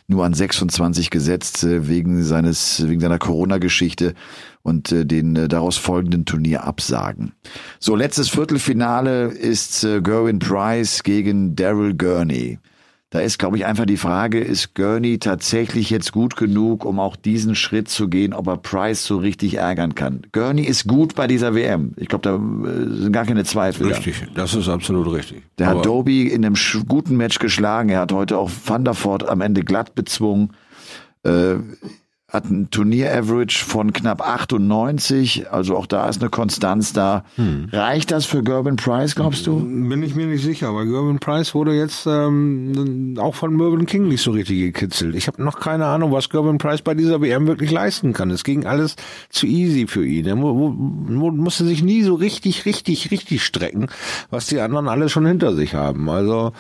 [0.08, 4.16] Nur an 26 gesetzt äh, wegen seines, wegen seiner Corona-Geschichte
[4.64, 7.34] und äh, den äh, daraus folgenden Turnierabsagen.
[7.80, 12.58] So, letztes Viertelfinale ist äh, Gerwin Price gegen Daryl Gurney.
[13.12, 17.18] Da ist, glaube ich, einfach die Frage, ist Gurney tatsächlich jetzt gut genug, um auch
[17.18, 20.22] diesen Schritt zu gehen, ob er Price so richtig ärgern kann?
[20.32, 21.92] Gurney ist gut bei dieser WM.
[21.98, 23.88] Ich glaube, da äh, sind gar keine Zweifel.
[23.88, 24.42] Richtig, da.
[24.42, 25.44] das ist absolut richtig.
[25.58, 26.56] Der Aber hat Doby in einem
[26.88, 27.90] guten Match geschlagen.
[27.90, 30.54] Er hat heute auch Van der Voort am Ende glatt bezwungen.
[31.24, 31.56] Äh,
[32.32, 37.26] hat ein Turnier-Average von knapp 98, also auch da ist eine Konstanz da.
[37.36, 37.68] Hm.
[37.74, 39.60] Reicht das für Gerben Price, glaubst du?
[39.60, 44.08] Bin ich mir nicht sicher, weil Gerben Price wurde jetzt ähm, auch von Mervyn King
[44.08, 45.14] nicht so richtig gekitzelt.
[45.16, 48.32] Ich habe noch keine Ahnung, was Gerben Price bei dieser WM wirklich leisten kann.
[48.32, 48.96] Es ging alles
[49.30, 50.26] zu easy für ihn.
[50.26, 53.88] Er mu mu musste sich nie so richtig, richtig, richtig strecken,
[54.30, 56.10] was die anderen alle schon hinter sich haben.
[56.10, 56.54] Also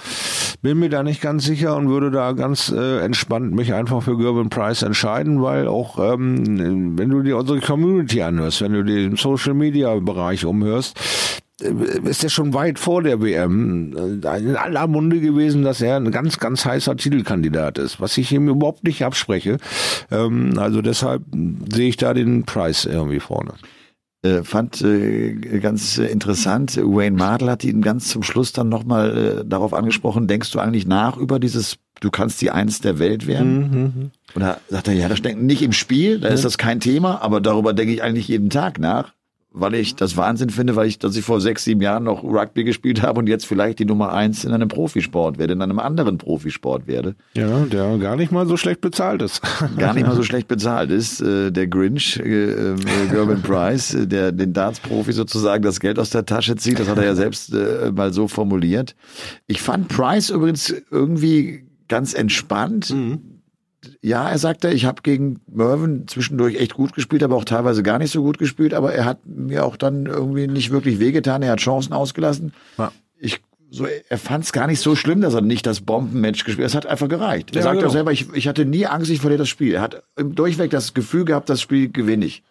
[0.62, 4.18] bin mir da nicht ganz sicher und würde da ganz äh, entspannt mich einfach für
[4.18, 8.84] Gerben Price entscheiden, weil weil auch, ähm, wenn du dir unsere Community anhörst, wenn du
[8.84, 11.00] dir den Social Media Bereich umhörst,
[11.62, 15.98] äh, ist er schon weit vor der WM äh, in aller Munde gewesen, dass er
[15.98, 19.58] ein ganz, ganz heißer Titelkandidat ist, was ich ihm überhaupt nicht abspreche.
[20.10, 21.24] Ähm, also deshalb
[21.72, 23.54] sehe ich da den Preis irgendwie vorne.
[24.24, 29.46] Äh, fand äh, ganz interessant, Wayne Mardell hat ihn ganz zum Schluss dann nochmal äh,
[29.46, 33.58] darauf angesprochen, denkst du eigentlich nach über dieses, du kannst die Eins der Welt werden?
[33.58, 33.80] Mhm.
[33.80, 34.12] mhm.
[34.36, 37.22] Und da sagt er, ja, das denkt nicht im Spiel, da ist das kein Thema,
[37.22, 39.14] aber darüber denke ich eigentlich jeden Tag nach
[39.54, 42.64] weil ich das Wahnsinn finde, weil ich, dass ich vor sechs, sieben Jahren noch Rugby
[42.64, 46.18] gespielt habe und jetzt vielleicht die Nummer eins in einem Profisport werde, in einem anderen
[46.18, 47.16] Profisport werde.
[47.36, 49.42] Ja, der gar nicht mal so schlecht bezahlt ist.
[49.78, 51.22] Gar nicht mal so schlecht bezahlt ist.
[51.22, 52.76] Äh, der Grinch, äh, äh,
[53.10, 56.98] Gerben Price, äh, der den Darts-Profi sozusagen das Geld aus der Tasche zieht, das hat
[56.98, 58.96] er ja selbst äh, mal so formuliert.
[59.48, 62.92] Ich fand Price übrigens irgendwie ganz entspannt.
[62.92, 63.31] Mhm
[64.02, 68.00] ja, er sagte, ich habe gegen Mervyn zwischendurch echt gut gespielt, aber auch teilweise gar
[68.00, 71.52] nicht so gut gespielt, aber er hat mir auch dann irgendwie nicht wirklich wehgetan, er
[71.52, 72.54] hat Chancen ausgelassen.
[72.78, 72.92] Ja.
[73.18, 73.42] Ich
[73.74, 76.72] so, er fand es gar nicht so schlimm, dass er nicht das Bombenmatch gespielt hat.
[76.72, 77.52] Es hat einfach gereicht.
[77.52, 77.88] Er ja, sagt genau.
[77.88, 79.76] auch selber, ich, ich hatte nie Angst, ich verliere das Spiel.
[79.76, 82.44] Er hat im Durchweg das Gefühl gehabt, das Spiel gewinne ich.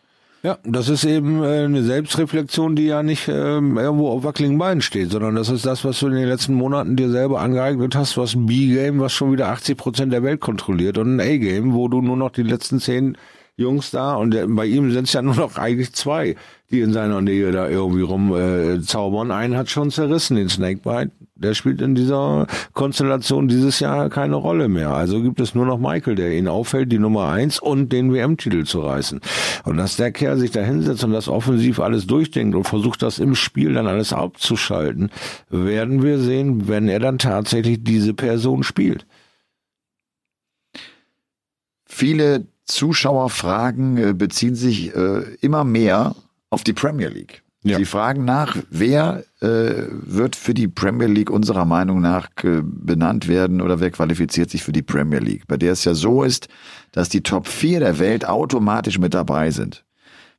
[0.42, 4.81] Ja, das ist eben äh, eine Selbstreflexion, die ja nicht ähm, irgendwo auf wackeligen Beinen
[4.81, 8.16] steht, sondern das ist das, was du in den letzten Monaten dir selber angeeignet hast,
[8.16, 11.88] was ein B-Game, was schon wieder 80 Prozent der Welt kontrolliert und ein A-Game, wo
[11.88, 13.18] du nur noch die letzten zehn
[13.57, 16.37] Jungs da und der, bei ihm sind es ja nur noch eigentlich zwei,
[16.70, 19.31] die in seiner Nähe da irgendwie rum äh, zaubern.
[19.33, 21.11] Einen hat schon zerrissen, den Snakebite.
[21.40, 24.90] Der spielt in dieser Konstellation dieses Jahr keine Rolle mehr.
[24.90, 28.64] Also gibt es nur noch Michael, der ihn auffällt, die Nummer eins und den WM-Titel
[28.64, 29.20] zu reißen.
[29.64, 33.18] Und dass der Kerl sich da hinsetzt und das offensiv alles durchdenkt und versucht, das
[33.18, 35.11] im Spiel dann alles abzuschalten,
[35.48, 39.07] werden wir sehen, wenn er dann tatsächlich diese Person spielt.
[41.87, 46.14] Viele Zuschauerfragen äh, beziehen sich äh, immer mehr
[46.50, 47.42] auf die Premier League.
[47.62, 47.77] Ja.
[47.77, 53.29] Sie fragen nach, wer äh, wird für die Premier League unserer Meinung nach äh, benannt
[53.29, 56.49] werden oder wer qualifiziert sich für die Premier League, bei der es ja so ist,
[56.92, 59.85] dass die Top 4 der Welt automatisch mit dabei sind.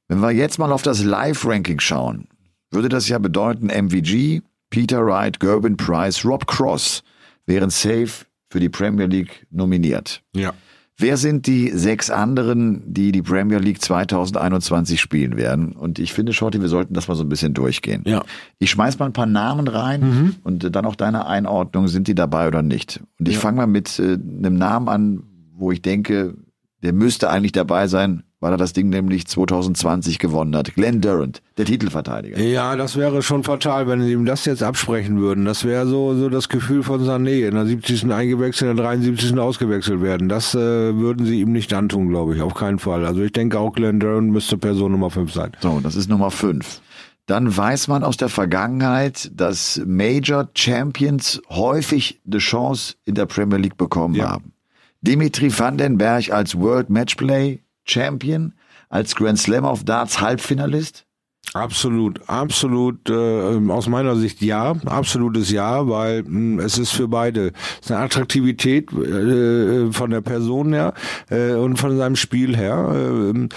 [0.08, 2.28] Wenn wir jetzt mal auf das Live-Ranking schauen,
[2.72, 7.04] würde das ja bedeuten, MVG, Peter Wright, Gerben Price, Rob Cross
[7.46, 10.24] wären safe für die Premier League nominiert.
[10.36, 10.54] Ja.
[11.02, 15.72] Wer sind die sechs anderen, die die Premier League 2021 spielen werden?
[15.72, 18.04] Und ich finde, Shorty, wir sollten das mal so ein bisschen durchgehen.
[18.06, 18.24] Ja.
[18.60, 20.36] Ich schmeiß mal ein paar Namen rein mhm.
[20.44, 23.02] und dann auch deine Einordnung, sind die dabei oder nicht?
[23.20, 23.42] Und ich ja.
[23.42, 25.24] fange mal mit äh, einem Namen an,
[25.56, 26.36] wo ich denke,
[26.84, 30.74] der müsste eigentlich dabei sein weil er das Ding nämlich 2020 gewonnen hat.
[30.74, 32.38] Glenn Durant, der Titelverteidiger.
[32.40, 35.46] Ja, das wäre schon fatal, wenn sie ihm das jetzt absprechen würden.
[35.46, 37.48] Das wäre so, so das Gefühl von Sané.
[37.48, 38.12] In der 70.
[38.12, 39.38] eingewechselt, in der 73.
[39.38, 40.28] ausgewechselt werden.
[40.28, 42.42] Das äh, würden sie ihm nicht antun, glaube ich.
[42.42, 43.06] Auf keinen Fall.
[43.06, 45.52] Also ich denke auch Glenn Durant müsste Person Nummer 5 sein.
[45.62, 46.82] So, das ist Nummer 5
[47.28, 53.58] dann weiß man aus der Vergangenheit, dass Major Champions häufig eine Chance in der Premier
[53.58, 54.32] League bekommen ja.
[54.32, 54.52] haben.
[55.00, 58.54] Dimitri Vandenberg als World Matchplay Champion,
[58.90, 61.06] als Grand Slam of Darts Halbfinalist?
[61.54, 67.10] Absolut, absolut, äh, aus meiner Sicht ja, absolutes Ja, weil mh, hm, es ist für
[67.10, 70.94] beide es ist eine Attraktivität äh, von der Person her
[71.30, 73.34] äh, und von seinem Spiel her.
[73.34, 73.50] Äh,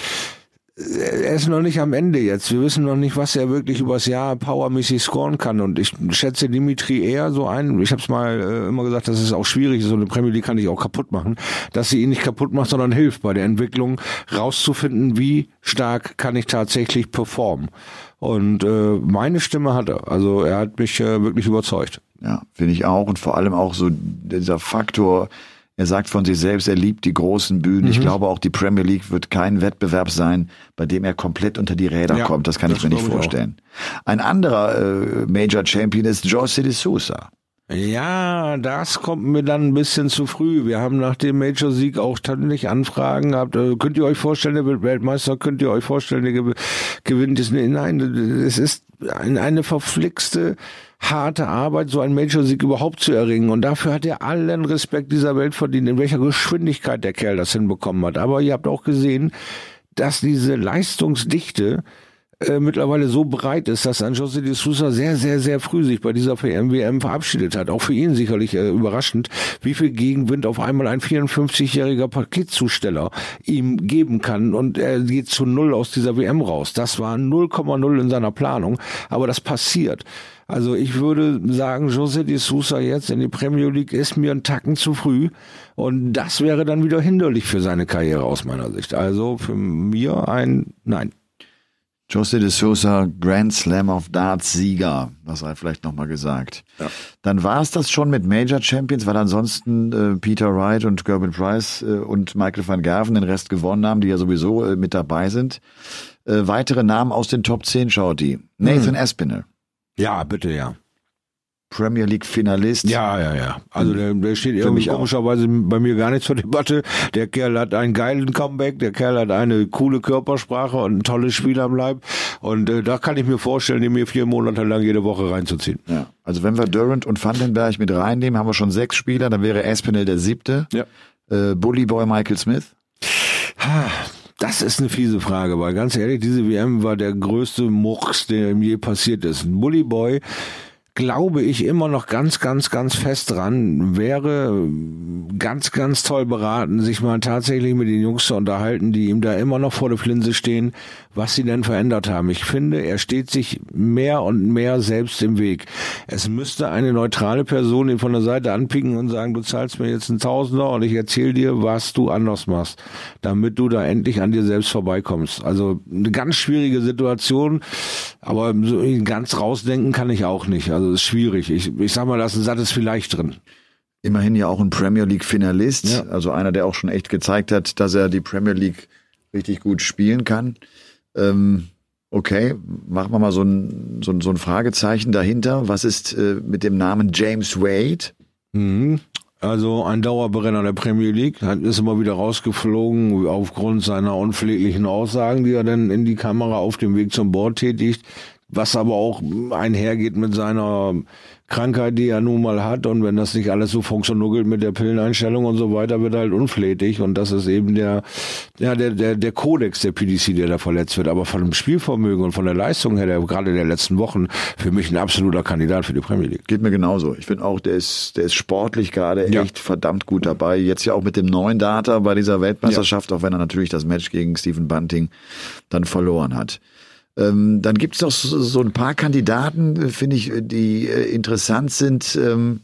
[0.77, 2.51] er ist noch nicht am Ende jetzt.
[2.51, 5.61] Wir wissen noch nicht, was er wirklich übers Jahr powermäßig scoren kann.
[5.61, 9.21] Und ich schätze Dimitri eher so ein, ich habe es mal äh, immer gesagt, dass
[9.21, 11.37] es auch schwierig ist, so eine Premier League kann ich auch kaputt machen,
[11.73, 14.01] dass sie ihn nicht kaputt macht, sondern hilft bei der Entwicklung
[14.37, 17.69] rauszufinden, wie stark kann ich tatsächlich performen.
[18.19, 20.11] Und äh, meine Stimme hat er.
[20.11, 22.01] Also er hat mich äh, wirklich überzeugt.
[22.21, 23.07] Ja, finde ich auch.
[23.07, 25.29] Und vor allem auch so dieser Faktor,
[25.77, 27.85] er sagt von sich selbst, er liebt die großen Bühnen.
[27.85, 27.91] Mhm.
[27.91, 31.75] Ich glaube auch, die Premier League wird kein Wettbewerb sein, bei dem er komplett unter
[31.75, 32.47] die Räder ja, kommt.
[32.47, 33.57] Das kann das ich mir nicht vorstellen.
[34.05, 37.31] Ein anderer äh, Major Champion ist Jose de Sousa.
[37.71, 40.67] Ja, das kommt mir dann ein bisschen zu früh.
[40.67, 43.57] Wir haben nach dem Major-Sieg auch tatsächlich Anfragen gehabt.
[43.57, 45.39] Äh, könnt ihr euch vorstellen, der wird Weltmeister?
[45.39, 46.55] Könnt ihr euch vorstellen, der
[47.05, 47.51] gewinnt es?
[47.51, 50.57] Nein, es ist eine verflixte
[51.01, 53.49] harte Arbeit, so einen Major-Sieg überhaupt zu erringen.
[53.49, 57.53] Und dafür hat er allen Respekt dieser Welt verdient, in welcher Geschwindigkeit der Kerl das
[57.53, 58.19] hinbekommen hat.
[58.19, 59.33] Aber ihr habt auch gesehen,
[59.95, 61.83] dass diese Leistungsdichte
[62.49, 66.01] äh, mittlerweile so breit ist, dass ein José de Sousa sehr, sehr, sehr früh sich
[66.01, 67.71] bei dieser WM verabschiedet hat.
[67.71, 69.29] Auch für ihn sicherlich äh, überraschend,
[69.63, 73.11] wie viel Gegenwind auf einmal ein 54-jähriger Paketzusteller
[73.45, 74.55] ihm geben kann.
[74.55, 76.73] Und er geht zu Null aus dieser WM raus.
[76.73, 78.79] Das war 0,0 in seiner Planung.
[79.09, 80.05] Aber das passiert.
[80.47, 84.43] Also ich würde sagen, José de Sousa jetzt in die Premier League ist mir ein
[84.43, 85.31] Tacken zu früh.
[85.75, 88.95] Und das wäre dann wieder hinderlich für seine Karriere aus meiner Sicht.
[88.95, 91.13] Also für mir ein Nein.
[92.11, 96.63] José de Sousa, Grand Slam of Darts Sieger, das sei vielleicht nochmal gesagt.
[96.79, 96.87] Ja.
[97.23, 101.33] Dann war es das schon mit Major Champions, weil ansonsten äh, Peter Wright und Gerben
[101.33, 104.93] Price äh, und Michael van Gerven den Rest gewonnen haben, die ja sowieso äh, mit
[104.93, 105.61] dabei sind.
[106.27, 108.39] Äh, weitere Namen aus den Top 10 schaut die.
[108.59, 108.97] Nathan hm.
[108.97, 109.45] Espinel.
[109.97, 110.75] Ja, bitte, ja.
[111.75, 112.89] Premier League Finalist.
[112.89, 113.61] Ja, ja, ja.
[113.71, 116.83] Also der, der steht irgendwie komischerweise bei mir gar nicht zur Debatte.
[117.15, 121.35] Der Kerl hat einen geilen Comeback, der Kerl hat eine coole Körpersprache und ein tolles
[121.35, 122.03] Spiel am Leib.
[122.41, 125.81] Und äh, da kann ich mir vorstellen, den mir vier Monate lang jede Woche reinzuziehen.
[125.89, 126.07] Ja.
[126.23, 129.65] Also wenn wir Durant und Vandenberg mit reinnehmen, haben wir schon sechs Spieler, dann wäre
[129.65, 130.69] Espinel der siebte.
[130.73, 130.85] Ja.
[131.29, 132.77] Äh, Bully Boy Michael Smith.
[134.39, 138.55] Das ist eine fiese Frage, weil ganz ehrlich, diese WM war der größte Murks, der
[138.55, 139.45] mir je passiert ist.
[139.45, 140.21] Ein Bully Boy
[140.95, 144.69] glaube ich immer noch ganz, ganz, ganz fest dran, wäre
[145.39, 149.35] ganz, ganz toll beraten, sich mal tatsächlich mit den Jungs zu unterhalten, die ihm da
[149.35, 150.73] immer noch vor der Flinse stehen,
[151.13, 152.31] was sie denn verändert haben.
[152.31, 155.67] Ich finde, er steht sich mehr und mehr selbst im Weg.
[156.07, 159.91] Es müsste eine neutrale Person ihn von der Seite anpicken und sagen, du zahlst mir
[159.91, 162.81] jetzt einen Tausender und ich erzähle dir, was du anders machst,
[163.21, 165.45] damit du da endlich an dir selbst vorbeikommst.
[165.45, 167.63] Also eine ganz schwierige Situation,
[168.21, 170.71] aber so ganz rausdenken kann ich auch nicht.
[170.71, 171.51] Also ist schwierig.
[171.51, 173.37] Ich, ich sag mal, da ist ein sattes vielleicht drin.
[174.03, 176.07] Immerhin ja auch ein Premier League Finalist, ja.
[176.07, 178.89] also einer, der auch schon echt gezeigt hat, dass er die Premier League
[179.33, 180.57] richtig gut spielen kann.
[181.17, 181.69] Ähm,
[182.11, 182.55] okay,
[182.87, 185.69] machen wir mal so ein, so, ein, so ein Fragezeichen dahinter.
[185.69, 188.13] Was ist äh, mit dem Namen James Wade?
[188.53, 189.01] Mhm.
[189.41, 195.45] Also ein Dauerbrenner der Premier League, hat, ist immer wieder rausgeflogen aufgrund seiner unpfleglichen Aussagen,
[195.45, 198.03] die er dann in die Kamera auf dem Weg zum Bord tätigt,
[198.49, 200.95] was aber auch einhergeht mit seiner
[201.47, 202.87] Krankheit, die er nun mal hat.
[202.87, 206.21] Und wenn das nicht alles so funktioniert mit der Pilleneinstellung und so weiter, wird er
[206.21, 207.01] halt unflätig.
[207.01, 208.03] Und das ist eben der,
[208.59, 211.07] ja, der, der, der Kodex der PDC, der da verletzt wird.
[211.07, 214.73] Aber von dem Spielvermögen und von der Leistung her, der gerade der letzten Wochen, für
[214.73, 216.47] mich ein absoluter Kandidat für die Premier League.
[216.47, 217.15] Geht mir genauso.
[217.15, 219.43] Ich finde auch, der ist, der ist sportlich gerade ja.
[219.43, 220.57] echt verdammt gut dabei.
[220.57, 223.19] Jetzt ja auch mit dem neuen Data bei dieser Weltmeisterschaft, ja.
[223.19, 225.11] auch wenn er natürlich das Match gegen Stephen Bunting
[225.69, 226.61] dann verloren hat.
[227.17, 231.15] Ähm, dann gibt es noch so, so, ein paar Kandidaten, äh, finde ich, die äh,
[231.15, 232.61] interessant sind, ähm,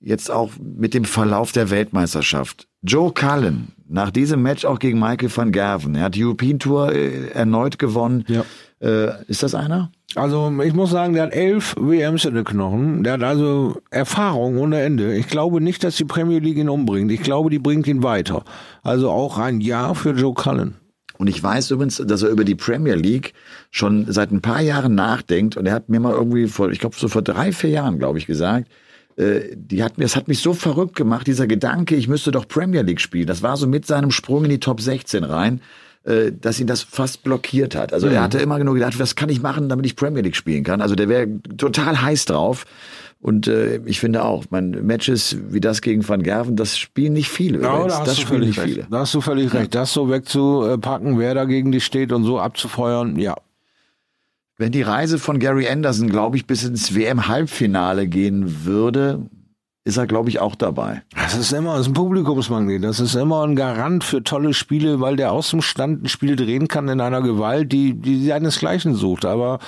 [0.00, 2.66] jetzt auch mit dem Verlauf der Weltmeisterschaft.
[2.82, 5.94] Joe Cullen, nach diesem Match auch gegen Michael van Gerven.
[5.94, 8.24] Er hat die European Tour äh, erneut gewonnen.
[8.28, 8.44] Ja.
[8.80, 9.90] Äh, ist das einer?
[10.14, 13.04] Also ich muss sagen, der hat elf WMs in den Knochen.
[13.04, 15.14] Der hat also Erfahrung ohne Ende.
[15.14, 17.12] Ich glaube nicht, dass die Premier League ihn umbringt.
[17.12, 18.44] Ich glaube, die bringt ihn weiter.
[18.82, 20.79] Also auch ein Ja für Joe Cullen.
[21.20, 23.34] Und ich weiß übrigens, dass er über die Premier League
[23.70, 25.58] schon seit ein paar Jahren nachdenkt.
[25.58, 28.16] Und er hat mir mal irgendwie vor, ich glaube so vor drei, vier Jahren, glaube
[28.16, 28.68] ich, gesagt,
[29.16, 32.48] äh, die hat mir, das hat mich so verrückt gemacht, dieser Gedanke, ich müsste doch
[32.48, 33.26] Premier League spielen.
[33.26, 35.60] Das war so mit seinem Sprung in die Top 16 rein
[36.04, 37.92] äh, dass ihn das fast blockiert hat.
[37.92, 38.14] Also mhm.
[38.14, 40.80] er hatte immer nur gedacht, was kann ich machen, damit ich Premier League spielen kann.
[40.80, 42.64] Also der wäre total heiß drauf.
[43.22, 47.28] Und äh, ich finde auch, man Matches wie das gegen Van Gerven, das spielen nicht
[47.28, 47.60] viele.
[47.60, 48.68] Ja, da das spielen nicht recht.
[48.68, 48.86] viele.
[48.90, 49.74] Da hast du völlig recht.
[49.74, 53.36] Das so wegzupacken, wer da gegen dich steht und so abzufeuern, ja.
[54.56, 59.26] Wenn die Reise von Gary Anderson, glaube ich, bis ins WM-Halbfinale gehen würde,
[59.84, 61.02] ist er, glaube ich, auch dabei.
[61.14, 62.84] Das ist immer, das ist ein Publikumsmagnet.
[62.84, 66.36] Das ist immer ein Garant für tolle Spiele, weil der aus dem Stand ein Spiel
[66.36, 69.24] drehen kann in einer Gewalt, die, die seinesgleichen sucht.
[69.24, 69.58] Aber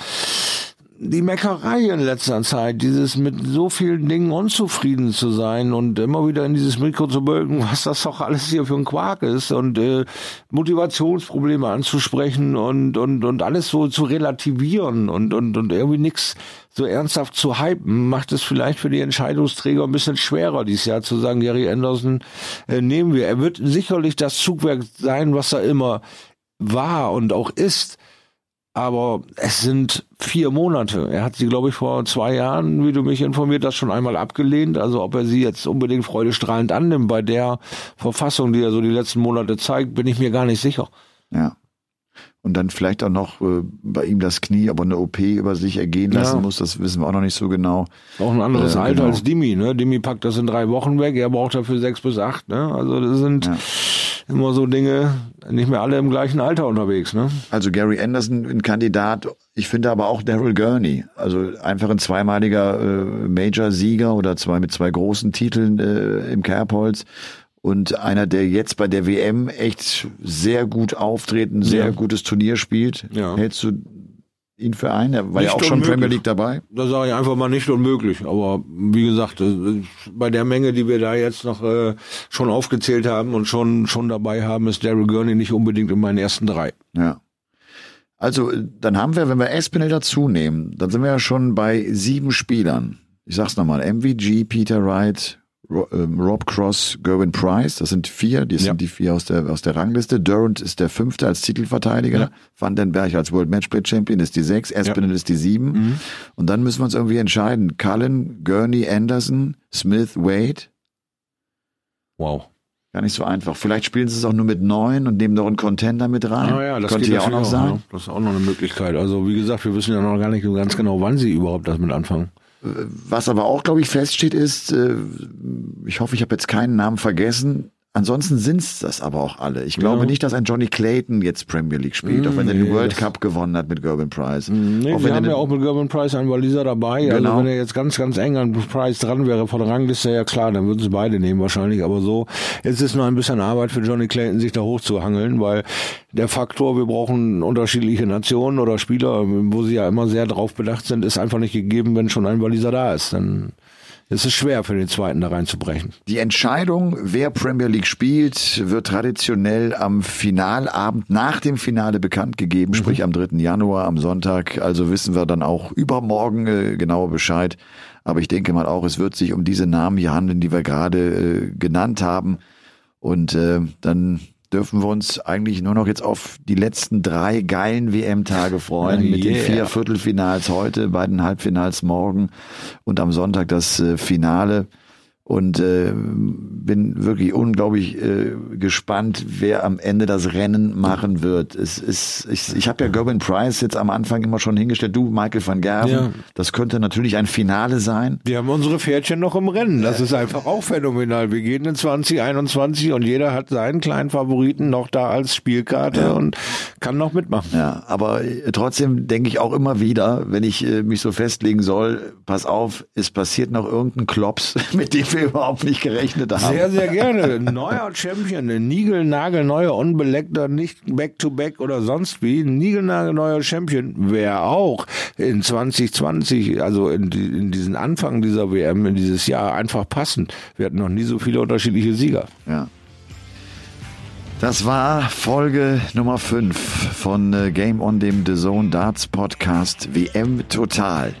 [1.03, 6.27] die Meckerei in letzter Zeit, dieses mit so vielen Dingen unzufrieden zu sein und immer
[6.27, 9.51] wieder in dieses Mikro zu bölken, was das doch alles hier für ein Quark ist
[9.51, 10.05] und äh,
[10.51, 16.35] Motivationsprobleme anzusprechen und und und alles so zu relativieren und und und irgendwie nichts
[16.69, 21.01] so ernsthaft zu hypen, macht es vielleicht für die Entscheidungsträger ein bisschen schwerer dieses Jahr
[21.01, 22.23] zu sagen, Gary Anderson
[22.67, 23.27] äh, nehmen wir.
[23.27, 26.01] Er wird sicherlich das Zugwerk sein, was er immer
[26.59, 27.97] war und auch ist
[28.73, 31.09] aber es sind vier Monate.
[31.11, 34.15] Er hat sie, glaube ich, vor zwei Jahren, wie du mich informiert hast, schon einmal
[34.15, 34.77] abgelehnt.
[34.77, 37.59] Also ob er sie jetzt unbedingt freudestrahlend annimmt bei der
[37.97, 40.89] Verfassung, die er so die letzten Monate zeigt, bin ich mir gar nicht sicher.
[41.31, 41.57] Ja.
[42.41, 45.77] Und dann vielleicht auch noch äh, bei ihm das Knie, aber eine OP über sich
[45.77, 46.41] ergehen lassen ja.
[46.41, 47.85] muss, das wissen wir auch noch nicht so genau.
[48.19, 49.07] Auch ein anderes äh, Alter genau.
[49.07, 49.73] als Dimi, ne?
[49.73, 52.73] Dimi packt das in drei Wochen weg, er braucht dafür sechs bis acht, ne?
[52.73, 53.57] Also das sind ja
[54.27, 55.13] immer so Dinge,
[55.49, 57.13] nicht mehr alle im gleichen Alter unterwegs.
[57.13, 57.29] Ne?
[57.51, 62.79] Also Gary Anderson ein Kandidat, ich finde aber auch Daryl Gurney, also einfach ein zweimaliger
[62.79, 67.05] äh, Major-Sieger oder zwei mit zwei großen Titeln äh, im Kerbholz
[67.63, 71.91] und einer, der jetzt bei der WM echt sehr gut auftreten, sehr ja.
[71.91, 73.05] gutes Turnier spielt.
[73.13, 73.37] Ja.
[73.37, 73.71] Hältst du
[74.63, 75.13] ihn für ein?
[75.13, 75.93] Er war nicht ja auch schon unmöglich.
[75.93, 76.61] Premier League dabei.
[76.69, 78.21] Da sage ich einfach mal nicht unmöglich.
[78.21, 81.95] Aber wie gesagt, äh, bei der Menge, die wir da jetzt noch äh,
[82.29, 86.17] schon aufgezählt haben und schon schon dabei haben, ist Daryl Gurney nicht unbedingt in meinen
[86.17, 86.73] ersten drei.
[86.95, 87.21] Ja.
[88.17, 91.85] Also dann haben wir, wenn wir Espinel dazu nehmen, dann sind wir ja schon bei
[91.91, 92.99] sieben Spielern.
[93.25, 95.39] Ich sag's nochmal: MVG, Peter Wright,
[95.69, 98.73] Rob Cross, Gerwin Price, das sind vier, die sind ja.
[98.73, 100.19] die vier aus der, aus der Rangliste.
[100.19, 102.19] Durant ist der fünfte als Titelverteidiger.
[102.19, 102.31] Ja.
[102.57, 105.15] Van den Berg als World Matchplay Champion ist die sechs, Espinel ja.
[105.15, 105.71] ist die sieben.
[105.71, 105.99] Mhm.
[106.35, 107.77] Und dann müssen wir uns irgendwie entscheiden.
[107.77, 110.63] Cullen, Gurney, Anderson, Smith, Wade.
[112.17, 112.49] Wow.
[112.91, 113.55] Gar nicht so einfach.
[113.55, 116.53] Vielleicht spielen sie es auch nur mit neun und nehmen noch einen Contender mit rein.
[116.53, 117.71] Ah ja, das könnte ja auch noch sein.
[117.71, 117.81] Ne?
[117.89, 118.95] Das ist auch noch eine Möglichkeit.
[118.95, 121.67] Also wie gesagt, wir wissen ja noch gar nicht so ganz genau, wann sie überhaupt
[121.67, 122.31] das mit anfangen.
[122.63, 124.95] Was aber auch, glaube ich, feststeht, ist, äh,
[125.85, 129.65] ich hoffe, ich habe jetzt keinen Namen vergessen, Ansonsten sind's das aber auch alle.
[129.65, 130.05] Ich glaube ja.
[130.07, 132.97] nicht, dass ein Johnny Clayton jetzt Premier League spielt, mm, auch wenn er den World
[132.97, 134.49] Cup gewonnen hat mit Gerben Price.
[134.49, 137.03] Nee, auch wir haben ja auch mit Gerben Price einen Waliser dabei.
[137.03, 137.29] Also genau.
[137.33, 140.23] Also wenn er jetzt ganz, ganz eng an Price dran wäre von der Rangliste, ja
[140.23, 141.83] klar, dann würden sie beide nehmen wahrscheinlich.
[141.83, 142.25] Aber so,
[142.63, 145.63] jetzt ist noch ein bisschen Arbeit für Johnny Clayton, sich da hochzuhangeln, weil
[146.13, 150.87] der Faktor, wir brauchen unterschiedliche Nationen oder Spieler, wo sie ja immer sehr drauf bedacht
[150.87, 153.13] sind, ist einfach nicht gegeben, wenn schon ein Waliser da ist.
[153.13, 153.51] Dann
[154.09, 155.91] es ist schwer für den zweiten da reinzubrechen.
[156.07, 162.71] Die Entscheidung, wer Premier League spielt, wird traditionell am Finalabend nach dem Finale bekannt gegeben,
[162.71, 162.75] mhm.
[162.75, 163.37] sprich am 3.
[163.37, 164.61] Januar, am Sonntag.
[164.61, 167.57] Also wissen wir dann auch übermorgen äh, genauer Bescheid.
[168.03, 170.61] Aber ich denke mal auch, es wird sich um diese Namen hier handeln, die wir
[170.61, 172.39] gerade äh, genannt haben.
[172.99, 174.19] Und äh, dann
[174.53, 179.11] dürfen wir uns eigentlich nur noch jetzt auf die letzten drei geilen WM-Tage freuen, yeah.
[179.11, 182.29] mit den vier Viertelfinals heute, beiden Halbfinals morgen
[182.83, 184.67] und am Sonntag das äh, Finale
[185.25, 191.55] und äh, bin wirklich unglaublich äh, gespannt, wer am Ende das Rennen machen wird.
[191.55, 194.93] Es ist, ich, ich habe ja Gerben Price jetzt am Anfang immer schon hingestellt.
[194.95, 196.09] Du, Michael van Gerven, ja.
[196.33, 198.19] das könnte natürlich ein Finale sein.
[198.25, 199.81] Wir haben unsere Pferdchen noch im Rennen.
[199.81, 201.31] Das ist einfach auch phänomenal.
[201.31, 206.11] Wir gehen in 2021 und jeder hat seinen kleinen Favoriten noch da als Spielkarte ja.
[206.11, 206.35] und
[206.81, 207.49] kann noch mitmachen.
[207.53, 211.61] Ja, aber äh, trotzdem denke ich auch immer wieder, wenn ich äh, mich so festlegen
[211.61, 216.53] soll, pass auf, es passiert noch irgendein Klops, mit dem wir überhaupt nicht gerechnet haben.
[216.53, 217.39] Sehr, sehr gerne.
[217.39, 224.41] Neuer Champion, ein niegelnagelneuer, unbeleckter, nicht Back-to-Back -back oder sonst wie, ein niegelnagelneuer Champion wäre
[224.41, 224.85] auch
[225.17, 230.33] in 2020, also in, in diesen Anfang dieser WM, in dieses Jahr einfach passend.
[230.57, 232.27] Wir hatten noch nie so viele unterschiedliche Sieger.
[232.45, 232.67] Ja.
[234.43, 240.43] Das war Folge Nummer 5 von äh, Game on dem The Zone Darts Podcast WM
[240.49, 241.13] Total.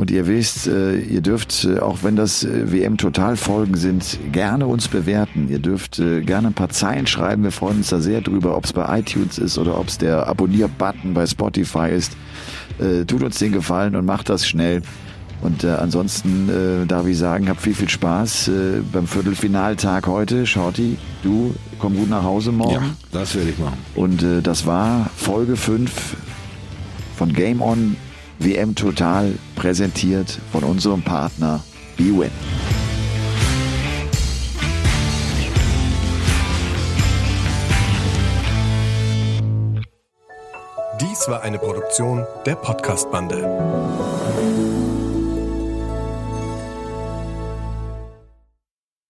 [0.00, 4.88] Und ihr wisst, äh, ihr dürft, äh, auch wenn das äh, WM-Total-Folgen sind, gerne uns
[4.88, 5.50] bewerten.
[5.50, 7.42] Ihr dürft gerne ein paar Zeilen schreiben.
[7.42, 10.26] Wir freuen uns da sehr drüber, ob es bei iTunes ist oder ob es der
[10.26, 12.16] Abonnier-Button bei Spotify ist.
[13.08, 14.80] Tut uns den Gefallen und macht das schnell.
[15.42, 18.52] Und äh, ansonsten äh, darf ich sagen, hab viel, viel Spaß äh,
[18.90, 20.46] beim Viertelfinaltag heute.
[20.46, 22.72] Shorty, du komm gut nach Hause morgen.
[22.72, 22.82] Ja,
[23.12, 23.76] das werde ich machen.
[23.94, 26.16] Und äh, das war Folge 5
[27.16, 27.96] von Game On
[28.42, 31.62] WM Total präsentiert von unserem Partner
[31.98, 32.30] BWin.
[41.02, 43.46] Dies war eine Produktion der Podcast-Bande.